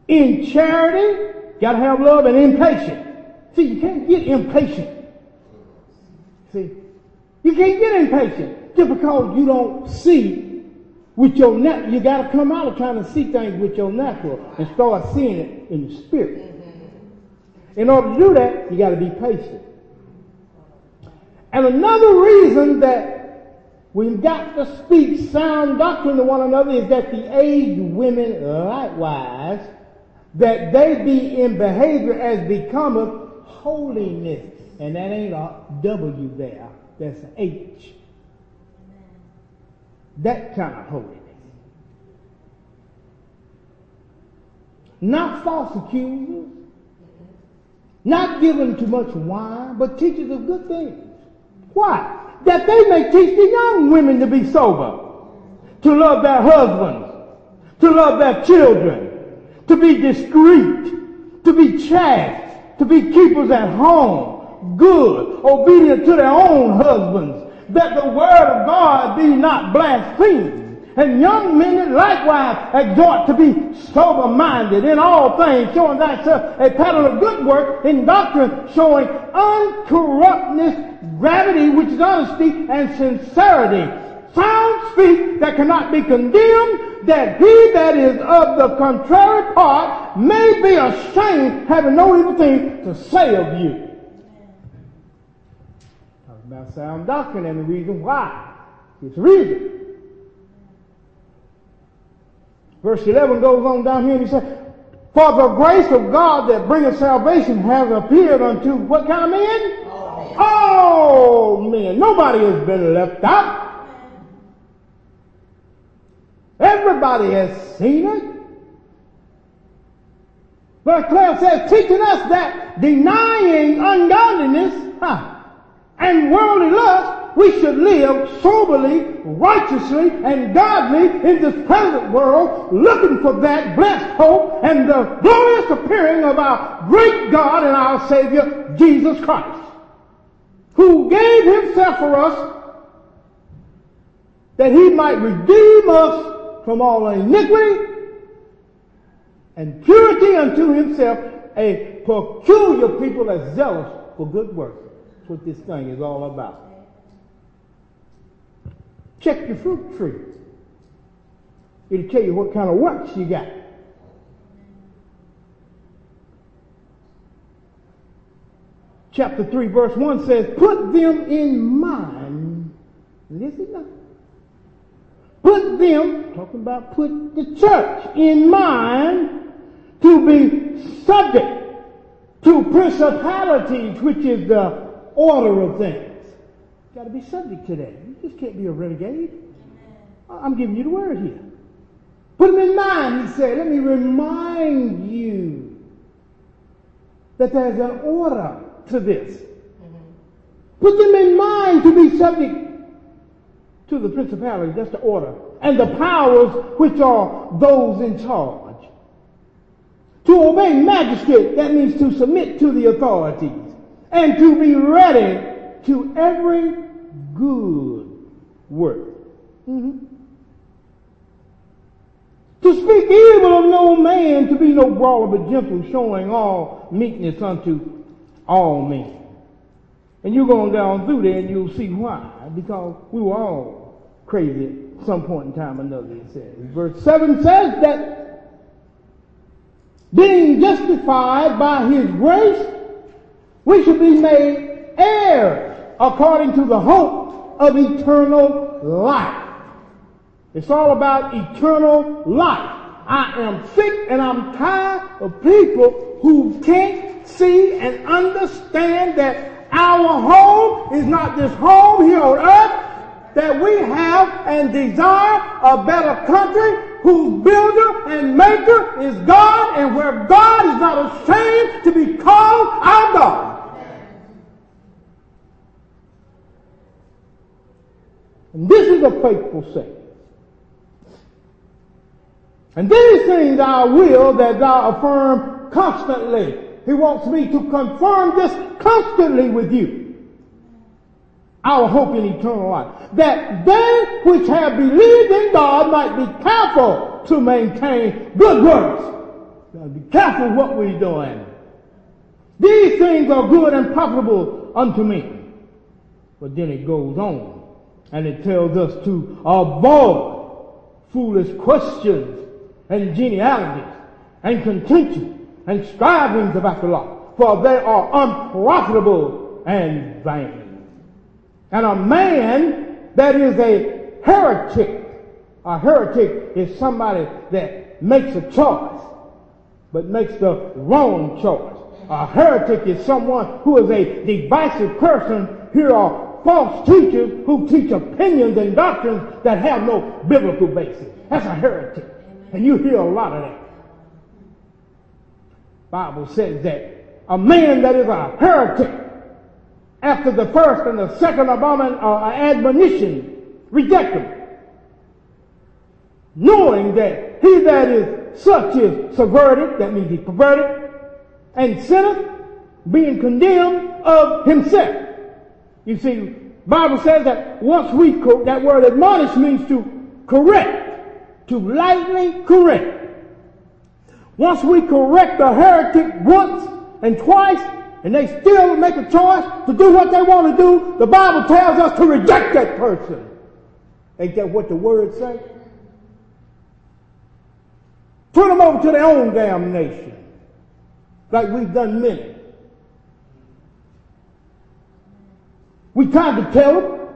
in 0.06 0.46
charity, 0.46 1.36
gotta 1.60 1.78
have 1.78 2.00
love 2.00 2.24
and 2.24 2.36
impatient. 2.36 3.04
See, 3.56 3.62
you 3.62 3.80
can't 3.80 4.08
get 4.08 4.28
impatient. 4.28 5.08
See, 6.52 6.70
you 7.42 7.52
can't 7.56 7.80
get 7.80 8.00
impatient 8.02 8.76
just 8.76 8.88
because 8.90 9.36
you 9.36 9.44
don't 9.44 9.88
see 9.90 10.62
with 11.16 11.34
your 11.34 11.58
net. 11.58 11.90
You 11.90 11.98
got 11.98 12.22
to 12.22 12.28
come 12.30 12.52
out 12.52 12.68
of 12.68 12.76
trying 12.76 13.02
to 13.02 13.12
see 13.12 13.32
things 13.32 13.60
with 13.60 13.76
your 13.76 13.90
natural 13.90 14.54
and 14.56 14.72
start 14.74 15.12
seeing 15.14 15.36
it 15.36 15.70
in 15.70 15.88
the 15.88 15.96
spirit. 15.96 16.38
Mm-hmm. 16.38 17.80
In 17.80 17.90
order 17.90 18.12
to 18.12 18.20
do 18.20 18.34
that, 18.34 18.70
you 18.70 18.78
got 18.78 18.90
to 18.90 18.96
be 18.96 19.10
patient. 19.10 19.62
And 21.52 21.66
another 21.66 22.20
reason 22.20 22.78
that 22.80 23.16
we've 23.96 24.20
got 24.20 24.54
to 24.56 24.84
speak 24.84 25.30
sound 25.30 25.78
doctrine 25.78 26.18
to 26.18 26.22
one 26.22 26.42
another 26.42 26.70
is 26.70 26.86
that 26.90 27.10
the 27.10 27.40
aged 27.40 27.80
women 27.80 28.44
likewise, 28.44 29.66
that 30.34 30.70
they 30.70 31.02
be 31.02 31.40
in 31.40 31.56
behavior 31.56 32.12
as 32.12 32.46
becometh 32.46 33.46
holiness. 33.46 34.52
And 34.78 34.94
that 34.96 35.10
ain't 35.10 35.32
a 35.32 35.62
W 35.82 36.36
there. 36.36 36.68
That's 36.98 37.18
an 37.20 37.32
H. 37.38 37.94
That 40.18 40.54
kind 40.54 40.74
of 40.74 40.86
holiness. 40.88 41.16
Not 45.00 45.42
false 45.42 45.74
accusers. 45.74 46.50
Not 48.04 48.42
given 48.42 48.76
too 48.76 48.88
much 48.88 49.08
wine, 49.14 49.78
but 49.78 49.98
teachers 49.98 50.30
of 50.30 50.46
good 50.46 50.68
things. 50.68 51.02
Why? 51.72 52.25
That 52.44 52.66
they 52.66 52.88
may 52.88 53.10
teach 53.10 53.36
the 53.36 53.48
young 53.50 53.90
women 53.90 54.20
to 54.20 54.26
be 54.26 54.50
sober, 54.50 55.02
to 55.82 55.94
love 55.94 56.22
their 56.22 56.42
husbands, 56.42 57.06
to 57.80 57.90
love 57.90 58.18
their 58.18 58.44
children, 58.44 59.42
to 59.66 59.76
be 59.76 59.96
discreet, 59.96 61.44
to 61.44 61.52
be 61.52 61.88
chaste, 61.88 62.78
to 62.78 62.84
be 62.84 63.10
keepers 63.12 63.50
at 63.50 63.70
home, 63.74 64.76
good, 64.76 65.44
obedient 65.44 66.04
to 66.04 66.16
their 66.16 66.30
own 66.30 66.80
husbands, 66.80 67.52
that 67.70 67.94
the 67.94 68.08
word 68.08 68.46
of 68.46 68.66
God 68.66 69.16
be 69.16 69.28
not 69.28 69.72
blasphemed. 69.72 70.65
And 70.96 71.20
young 71.20 71.58
men 71.58 71.92
likewise 71.92 72.70
exhort 72.72 73.26
to 73.26 73.34
be 73.34 73.74
sober-minded 73.92 74.82
in 74.82 74.98
all 74.98 75.36
things, 75.36 75.74
showing 75.74 75.98
thyself 75.98 76.58
a 76.58 76.70
pattern 76.70 77.04
of 77.04 77.20
good 77.20 77.44
work 77.44 77.84
in 77.84 78.06
doctrine, 78.06 78.66
showing 78.72 79.06
uncorruptness, 79.06 81.18
gravity, 81.18 81.68
which 81.68 81.88
is 81.88 82.00
honesty, 82.00 82.66
and 82.70 82.96
sincerity. 82.96 83.84
Sound 84.34 84.92
speech 84.92 85.38
that 85.40 85.56
cannot 85.56 85.92
be 85.92 86.00
condemned, 86.00 87.06
that 87.06 87.40
he 87.40 87.72
that 87.72 87.98
is 87.98 88.18
of 88.22 88.56
the 88.56 88.76
contrary 88.78 89.54
part 89.54 90.18
may 90.18 90.62
be 90.62 90.76
ashamed, 90.76 91.68
having 91.68 91.94
no 91.94 92.18
evil 92.18 92.38
thing 92.38 92.84
to 92.84 92.94
say 92.94 93.36
of 93.36 93.60
you. 93.60 93.90
Talk 96.26 96.42
about 96.46 96.72
sound 96.74 97.06
doctrine, 97.06 97.44
and 97.44 97.60
the 97.60 97.64
reason 97.64 98.02
why. 98.02 98.54
It's 99.02 99.18
reason. 99.18 99.85
Verse 102.86 103.04
11 103.04 103.40
goes 103.40 103.66
on 103.66 103.82
down 103.82 104.04
here 104.04 104.12
and 104.12 104.22
he 104.22 104.30
says, 104.30 104.44
For 105.12 105.32
the 105.32 105.48
grace 105.56 105.90
of 105.90 106.12
God 106.12 106.48
that 106.48 106.68
bringeth 106.68 106.96
salvation 106.98 107.58
has 107.62 107.90
appeared 107.90 108.40
unto 108.40 108.76
what 108.76 109.08
kind 109.08 109.24
of 109.24 109.30
men? 109.32 109.88
All 110.38 111.62
men. 111.62 111.82
men. 111.82 111.98
Nobody 111.98 112.44
has 112.44 112.64
been 112.64 112.94
left 112.94 113.24
out. 113.24 113.88
Everybody 116.60 117.32
has 117.32 117.76
seen 117.76 118.06
it. 118.06 118.24
But 120.84 121.08
Claire 121.08 121.40
says, 121.40 121.68
teaching 121.68 122.00
us 122.00 122.28
that 122.28 122.80
denying 122.80 123.80
ungodliness 123.80 124.96
huh, 125.00 125.42
and 125.98 126.30
worldly 126.30 126.70
lust, 126.70 127.15
we 127.36 127.60
should 127.60 127.76
live 127.76 128.40
soberly, 128.40 129.20
righteously, 129.22 130.08
and 130.24 130.54
godly 130.54 131.30
in 131.30 131.42
this 131.42 131.66
present 131.66 132.10
world, 132.10 132.72
looking 132.72 133.20
for 133.20 133.34
that 133.40 133.76
blessed 133.76 134.16
hope 134.16 134.64
and 134.64 134.88
the 134.88 135.04
glorious 135.22 135.70
appearing 135.70 136.24
of 136.24 136.38
our 136.38 136.88
great 136.88 137.30
God 137.30 137.64
and 137.64 137.76
our 137.76 138.08
Savior, 138.08 138.74
Jesus 138.78 139.22
Christ, 139.22 139.62
who 140.72 141.10
gave 141.10 141.44
himself 141.44 141.98
for 141.98 142.14
us 142.16 142.54
that 144.56 144.72
he 144.72 144.88
might 144.88 145.16
redeem 145.16 145.90
us 145.90 146.64
from 146.64 146.80
all 146.80 147.06
iniquity 147.08 147.92
and 149.56 149.84
purity 149.84 150.36
unto 150.36 150.72
himself, 150.72 151.18
a 151.58 152.02
peculiar 152.06 152.98
people 152.98 153.26
that's 153.26 153.54
zealous 153.54 153.92
for 154.16 154.26
good 154.26 154.56
works. 154.56 154.88
That's 155.18 155.28
what 155.28 155.44
this 155.44 155.58
thing 155.58 155.90
is 155.90 156.00
all 156.00 156.32
about. 156.32 156.65
Check 159.26 159.48
your 159.48 159.56
fruit 159.56 159.96
tree. 159.96 160.12
It'll 161.90 162.08
tell 162.08 162.22
you 162.22 162.32
what 162.32 162.54
kind 162.54 162.70
of 162.70 162.76
works 162.76 163.10
you 163.16 163.24
got. 163.24 163.48
Chapter 169.10 169.42
3 169.42 169.66
verse 169.66 169.96
1 169.96 170.26
says, 170.26 170.56
put 170.56 170.92
them 170.92 171.28
in 171.28 171.58
mind. 171.58 172.72
Listen 173.28 173.66
now. 173.72 173.84
Put 175.42 175.80
them, 175.80 176.32
talking 176.32 176.60
about 176.60 176.94
put 176.94 177.34
the 177.34 177.56
church 177.58 178.16
in 178.16 178.48
mind 178.48 179.52
to 180.02 180.24
be 180.24 181.02
subject 181.04 181.82
to 182.44 182.62
principalities, 182.70 184.00
which 184.02 184.18
is 184.18 184.46
the 184.46 184.88
order 185.16 185.62
of 185.62 185.78
things. 185.78 186.05
Got 186.96 187.04
to 187.04 187.10
be 187.10 187.20
subject 187.20 187.66
to 187.66 187.76
that. 187.76 187.90
You 187.90 188.16
just 188.22 188.38
can't 188.38 188.56
be 188.56 188.64
a 188.64 188.70
renegade. 188.70 189.30
I'm 190.30 190.56
giving 190.56 190.76
you 190.76 190.84
the 190.84 190.88
word 190.88 191.18
here. 191.18 191.38
Put 192.38 192.52
them 192.52 192.58
in 192.58 192.74
mind, 192.74 193.28
he 193.28 193.34
said. 193.34 193.58
Let 193.58 193.68
me 193.68 193.80
remind 193.80 195.12
you 195.12 195.78
that 197.36 197.52
there's 197.52 197.78
an 197.78 198.00
order 198.00 198.62
to 198.88 198.98
this. 198.98 199.36
Mm-hmm. 199.36 199.96
Put 200.80 200.96
them 200.96 201.14
in 201.16 201.36
mind 201.36 201.82
to 201.82 201.94
be 201.94 202.16
subject 202.16 202.54
to 203.90 203.98
the 203.98 204.08
principalities. 204.08 204.74
That's 204.74 204.90
the 204.90 205.00
order. 205.00 205.34
And 205.60 205.78
the 205.78 205.94
powers 205.98 206.78
which 206.78 206.98
are 207.00 207.58
those 207.60 208.00
in 208.00 208.18
charge. 208.20 208.86
To 210.24 210.44
obey 210.44 210.72
magistrate, 210.72 211.56
that 211.56 211.74
means 211.74 211.98
to 211.98 212.16
submit 212.16 212.58
to 212.60 212.72
the 212.72 212.86
authorities 212.86 213.74
and 214.12 214.38
to 214.38 214.58
be 214.58 214.74
ready 214.74 215.84
to 215.84 216.14
every 216.16 216.85
good 217.38 218.30
work. 218.68 219.08
Mm-hmm. 219.68 220.06
To 222.62 222.74
speak 222.74 223.04
evil 223.10 223.58
of 223.58 223.64
no 223.66 223.96
man, 223.96 224.48
to 224.48 224.56
be 224.56 224.68
no 224.68 224.90
brawler 224.90 225.38
but 225.38 225.50
gentle, 225.50 225.88
showing 225.90 226.30
all 226.30 226.88
meekness 226.90 227.40
unto 227.40 228.04
all 228.48 228.82
men. 228.82 229.16
And 230.24 230.34
you're 230.34 230.46
going 230.46 230.72
down 230.72 231.06
through 231.06 231.22
there 231.22 231.38
and 231.38 231.48
you'll 231.48 231.72
see 231.76 231.88
why. 231.88 232.28
Because 232.54 232.96
we 233.12 233.20
were 233.20 233.36
all 233.36 234.10
crazy 234.26 234.66
at 234.98 235.06
some 235.06 235.22
point 235.22 235.46
in 235.46 235.52
time 235.52 235.78
or 235.78 235.84
another, 235.84 236.14
it 236.16 236.32
says. 236.32 236.56
Verse 236.74 237.00
7 237.02 237.42
says 237.42 237.80
that 237.82 238.26
being 240.14 240.60
justified 240.60 241.58
by 241.58 241.88
his 241.88 242.06
grace, 242.12 242.66
we 243.64 243.84
should 243.84 244.00
be 244.00 244.14
made 244.14 244.90
heirs 244.98 245.94
according 246.00 246.54
to 246.54 246.64
the 246.64 246.80
hope 246.80 247.25
of 247.58 247.76
eternal 247.76 248.80
life. 248.82 249.44
It's 250.54 250.70
all 250.70 250.92
about 250.92 251.34
eternal 251.34 252.22
life. 252.26 252.72
I 253.06 253.40
am 253.40 253.66
sick 253.74 254.06
and 254.08 254.20
I'm 254.20 254.56
tired 254.56 255.22
of 255.22 255.42
people 255.42 256.18
who 256.22 256.60
can't 256.62 257.26
see 257.26 257.74
and 257.74 258.06
understand 258.06 259.18
that 259.18 259.68
our 259.70 260.20
home 260.20 260.94
is 260.94 261.06
not 261.06 261.36
this 261.36 261.52
home 261.54 262.04
here 262.04 262.20
on 262.20 262.38
earth, 262.38 263.34
that 263.34 263.62
we 263.62 263.76
have 263.76 264.46
and 264.46 264.72
desire 264.72 265.58
a 265.62 265.84
better 265.84 266.26
country 266.26 266.96
whose 267.02 267.44
builder 267.44 268.08
and 268.08 268.36
maker 268.36 269.00
is 269.00 269.14
God 269.26 269.78
and 269.78 269.94
where 269.94 270.24
God 270.26 270.74
is 270.74 270.80
not 270.80 271.22
ashamed 271.22 271.84
to 271.84 271.92
be 271.92 272.16
called 272.16 272.68
our 272.68 273.12
God. 273.12 273.56
And 278.54 278.68
this 278.70 278.88
is 278.88 278.95
a 279.06 279.22
faithful 279.22 279.72
saying. 279.72 279.96
And 282.76 282.90
these 282.90 283.26
things 283.26 283.58
I 283.58 283.84
will 283.84 284.34
that 284.34 284.58
thou 284.58 284.90
affirm 284.90 285.70
constantly. 285.72 286.62
He 286.84 286.92
wants 286.92 287.26
me 287.26 287.46
to 287.50 287.70
confirm 287.70 288.36
this 288.36 288.52
constantly 288.80 289.48
with 289.48 289.72
you 289.72 290.06
our 291.66 291.88
hope 291.88 292.14
in 292.14 292.24
eternal 292.24 292.70
life. 292.70 293.10
That 293.14 293.66
they 293.66 294.20
which 294.24 294.46
have 294.48 294.76
believed 294.76 295.32
in 295.32 295.52
God 295.52 295.90
might 295.90 296.16
be 296.16 296.42
careful 296.44 297.22
to 297.26 297.40
maintain 297.40 298.30
good 298.38 298.62
works. 298.62 299.02
Gotta 299.74 299.88
be 299.88 300.08
careful 300.10 300.54
what 300.54 300.76
we're 300.76 300.98
doing. 300.98 301.44
These 302.60 302.98
things 302.98 303.30
are 303.30 303.48
good 303.48 303.74
and 303.74 303.92
profitable 303.92 304.72
unto 304.76 305.02
me. 305.02 305.40
But 306.40 306.54
then 306.54 306.70
it 306.70 306.86
goes 306.86 307.18
on 307.18 307.55
and 308.16 308.26
it 308.26 308.42
tells 308.42 308.74
us 308.78 309.04
to 309.04 309.42
avoid 309.44 310.80
foolish 311.12 311.54
questions 311.58 312.48
and 312.88 313.14
genealogies 313.14 313.92
and 314.42 314.62
contention 314.62 315.46
and 315.66 315.86
strivings 315.88 316.56
about 316.56 316.80
the 316.80 316.86
law, 316.86 317.30
for 317.36 317.62
they 317.62 317.76
are 317.76 318.08
unprofitable 318.14 319.62
and 319.66 320.24
vain. 320.24 320.82
And 321.70 321.84
a 321.84 321.94
man 321.94 323.10
that 323.16 323.38
is 323.38 323.54
a 323.58 324.12
heretic, 324.24 325.06
a 325.66 325.78
heretic 325.78 326.56
is 326.56 326.78
somebody 326.78 327.28
that 327.50 328.02
makes 328.02 328.34
a 328.34 328.50
choice, 328.50 329.02
but 329.92 330.06
makes 330.06 330.34
the 330.36 330.72
wrong 330.74 331.42
choice. 331.42 331.76
A 332.08 332.26
heretic 332.26 332.86
is 332.86 333.04
someone 333.04 333.58
who 333.58 333.76
is 333.84 333.90
a 333.90 334.24
divisive 334.24 334.96
person. 334.96 335.68
Here 335.74 335.90
are 335.90 336.25
false 336.46 336.86
teachers 336.86 337.44
who 337.44 337.68
teach 337.68 337.90
opinions 337.90 338.56
and 338.56 338.76
doctrines 338.76 339.20
that 339.42 339.58
have 339.58 339.82
no 339.82 340.22
biblical 340.28 340.68
basis. 340.68 341.08
That's 341.28 341.44
a 341.44 341.54
heretic. 341.54 342.04
And 342.52 342.64
you 342.64 342.76
hear 342.76 342.98
a 342.98 343.10
lot 343.10 343.32
of 343.32 343.42
that. 343.42 343.60
Bible 345.90 346.28
says 346.28 346.62
that 346.62 347.24
a 347.28 347.36
man 347.36 347.82
that 347.82 347.96
is 347.96 348.06
a 348.06 348.36
heretic 348.38 348.94
after 350.02 350.30
the 350.30 350.46
first 350.52 350.86
and 350.86 351.00
the 351.00 351.18
second 351.18 351.46
abomin- 351.46 352.00
uh, 352.00 352.26
admonition, 352.26 353.58
reject 353.72 354.14
them. 354.14 354.32
Knowing 356.36 356.94
that 356.94 357.38
he 357.42 357.58
that 357.60 357.88
is 357.88 358.40
such 358.40 358.76
is 358.76 359.16
subverted, 359.16 359.80
that 359.80 359.92
means 359.92 360.10
he 360.10 360.18
perverted, 360.18 360.92
and 361.56 361.82
sinneth, 361.82 362.30
being 362.88 363.18
condemned 363.18 363.88
of 364.04 364.46
himself. 364.46 365.05
You 365.86 365.96
see, 365.96 366.34
Bible 366.66 366.98
says 366.98 367.24
that 367.24 367.62
once 367.62 367.92
we, 367.92 368.20
co- 368.20 368.44
that 368.44 368.62
word 368.62 368.84
admonish 368.84 369.36
means 369.36 369.66
to 369.68 370.18
correct, 370.26 371.48
to 371.48 371.58
lightly 371.58 372.42
correct. 372.44 372.92
Once 374.36 374.62
we 374.64 374.82
correct 374.82 375.40
a 375.40 375.54
heretic 375.54 376.26
once 376.26 376.68
and 377.00 377.16
twice, 377.16 377.62
and 378.02 378.14
they 378.14 378.26
still 378.26 378.76
make 378.76 378.96
a 378.96 379.08
choice 379.10 379.44
to 379.66 379.72
do 379.72 379.92
what 379.92 380.10
they 380.10 380.22
want 380.22 380.56
to 380.56 380.62
do, 380.62 380.96
the 380.98 381.06
Bible 381.06 381.46
tells 381.48 381.78
us 381.78 381.96
to 381.98 382.06
reject 382.06 382.52
that 382.54 382.76
person. 382.76 383.30
Ain't 384.18 384.34
that 384.34 384.48
what 384.48 384.68
the 384.68 384.76
word 384.76 385.14
say? 385.14 385.40
Turn 388.32 388.48
them 388.48 388.60
over 388.60 388.82
to 388.82 388.90
their 388.92 389.04
own 389.04 389.32
damnation, 389.32 390.16
like 391.30 391.48
we've 391.50 391.72
done 391.72 392.00
many. 392.00 392.35
We 395.96 396.06
tried 396.08 396.44
to 396.44 396.52
tell 396.52 396.78
them, 396.78 397.08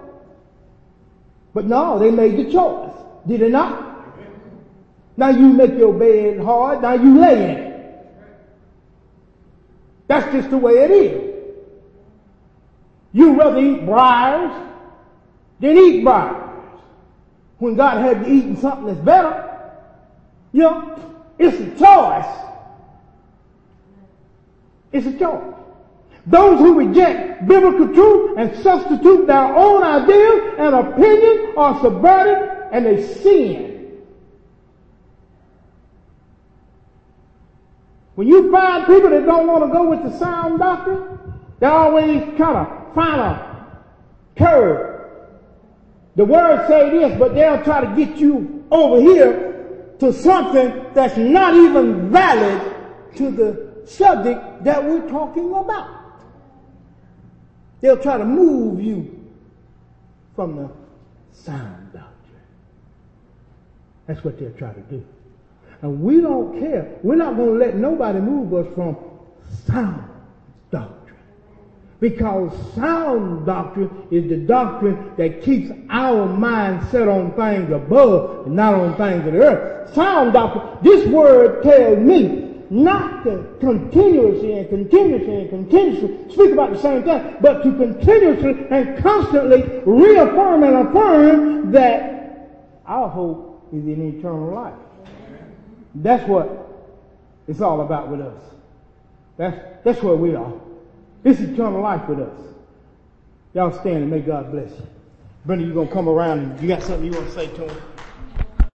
but 1.53 1.66
no, 1.66 1.99
they 1.99 2.11
made 2.11 2.39
the 2.39 2.51
choice. 2.51 2.95
Did 3.26 3.43
they 3.43 3.51
not? 3.51 4.09
Now 5.18 5.28
you 5.28 5.49
make 5.51 5.76
your 5.76 5.93
bed 5.93 6.41
hard, 6.41 6.81
now 6.81 6.95
you 6.95 7.20
lay 7.20 7.45
in 7.45 7.51
it. 7.51 8.07
That's 10.09 10.33
just 10.33 10.49
the 10.49 10.57
way 10.57 10.78
it 10.78 10.91
is. 10.91 11.35
You 13.12 13.39
rather 13.39 13.59
eat 13.59 13.85
briars 13.85 14.72
than 15.61 15.76
eat 15.76 16.03
briars. 16.03 16.72
When 17.59 17.76
God 17.76 17.99
had 17.99 18.26
you 18.26 18.33
eating 18.33 18.57
something 18.57 18.87
that's 18.87 19.01
better. 19.01 19.61
You 20.53 20.61
know, 20.61 21.16
it's 21.39 21.61
a 21.61 21.66
choice. 21.78 22.35
It's 24.91 25.07
a 25.07 25.18
choice. 25.18 25.60
Those 26.27 26.59
who 26.59 26.79
reject 26.79 27.47
biblical 27.47 27.95
truth 27.95 28.39
and 28.39 28.57
substitute 28.62 29.27
their 29.27 29.55
own 29.55 29.83
ideas 29.83 30.55
and 30.59 30.75
opinions 30.75 31.55
are 31.57 31.81
subverted 31.81 32.51
and 32.73 32.87
they 32.87 33.03
sin. 33.03 33.71
When 38.16 38.29
you 38.29 38.53
find 38.53 38.87
people 38.87 39.11
that 39.11 39.25
don't 39.25 39.47
want 39.47 39.64
to 39.64 39.71
go 39.71 39.89
with 39.89 40.03
the 40.03 40.18
sound 40.18 40.59
doctrine, 40.59 41.18
they 41.59 41.66
always 41.66 42.21
kind 42.37 42.57
of 42.57 42.95
find 42.95 43.21
a 43.21 43.83
curve. 44.37 45.11
The 46.16 46.25
words 46.27 46.68
say 46.68 46.91
this, 46.91 47.18
but 47.18 47.35
they'll 47.35 47.62
try 47.62 47.81
to 47.83 47.97
get 47.97 48.18
you 48.18 48.66
over 48.71 49.01
here 49.01 49.95
to 50.01 50.12
something 50.12 50.85
that's 50.93 51.16
not 51.16 51.55
even 51.55 52.11
valid 52.11 53.16
to 53.16 53.31
the 53.31 53.87
subject 53.87 54.64
that 54.64 54.85
we're 54.85 55.09
talking 55.09 55.55
about. 55.55 55.99
They'll 57.81 58.03
try 58.03 58.18
to 58.18 58.24
move 58.24 58.81
you 58.81 59.28
from 60.37 60.57
the 60.57 60.70
sound 61.33 61.93
doctrine. 61.93 62.11
That's 64.07 64.22
what 64.24 64.39
they'll 64.39 64.53
try 64.53 64.72
to 64.72 64.81
do. 64.81 65.05
And 65.83 66.03
we 66.03 66.20
don't 66.20 66.61
care. 66.61 66.99
We're 67.03 67.16
not 67.16 67.37
going 67.37 67.59
to 67.59 67.64
let 67.64 67.76
nobody 67.76 68.20
move 68.20 68.53
us 68.55 68.66
from 68.74 68.97
sound 69.66 70.05
doctrine. 70.70 71.16
Because 72.01 72.53
sound 72.74 73.47
doctrine 73.47 73.91
is 74.11 74.28
the 74.28 74.37
doctrine 74.37 75.12
that 75.16 75.43
keeps 75.43 75.70
our 75.91 76.26
mind 76.26 76.87
set 76.91 77.09
on 77.09 77.33
things 77.33 77.70
above 77.70 78.47
and 78.47 78.57
not 78.57 78.74
on 78.74 78.97
things 78.97 79.26
of 79.26 79.33
the 79.33 79.41
earth. 79.41 79.95
Sound 79.95 80.33
doctrine, 80.33 80.78
this 80.83 81.07
word 81.09 81.62
tells 81.62 81.99
me 81.99 82.39
not 82.71 83.25
to 83.25 83.45
continuously 83.59 84.59
and 84.59 84.68
continuously 84.68 85.41
and 85.41 85.51
continuously 85.51 86.33
speak 86.33 86.53
about 86.53 86.73
the 86.73 86.79
same 86.79 87.03
thing, 87.03 87.37
but 87.41 87.62
to 87.62 87.75
continuously 87.77 88.66
and 88.71 88.97
constantly 89.03 89.83
reaffirm 89.85 90.62
and 90.62 90.89
affirm 90.89 91.73
that 91.73 92.49
our 92.87 93.09
hope 93.09 93.68
is 93.73 93.85
in 93.85 94.18
eternal 94.18 94.55
life. 94.55 94.75
That's 95.97 96.27
what 96.29 96.89
it's 97.49 97.61
all 97.61 97.81
about 97.81 98.09
with 98.09 98.21
us. 98.21 98.41
That's, 99.37 99.85
that's 99.85 100.03
where 100.03 100.14
we 100.14 100.37
are. 100.37 100.53
It's 101.25 101.41
eternal 101.41 101.83
life 101.83 102.09
with 102.09 102.21
us. 102.21 102.39
Y'all 103.53 103.73
stand 103.73 104.03
and 104.03 104.11
may 104.11 104.21
God 104.21 104.53
bless 104.53 104.71
you. 104.71 104.87
Brenda, 105.45 105.64
you 105.64 105.75
gonna 105.75 105.91
come 105.91 106.09
around 106.09 106.39
and 106.39 106.61
you 106.61 106.68
got 106.68 106.83
something 106.83 107.05
you 107.05 107.12
want 107.12 107.27
to 107.27 107.33
say 107.33 107.47
to 107.49 107.66
him? 107.66 107.89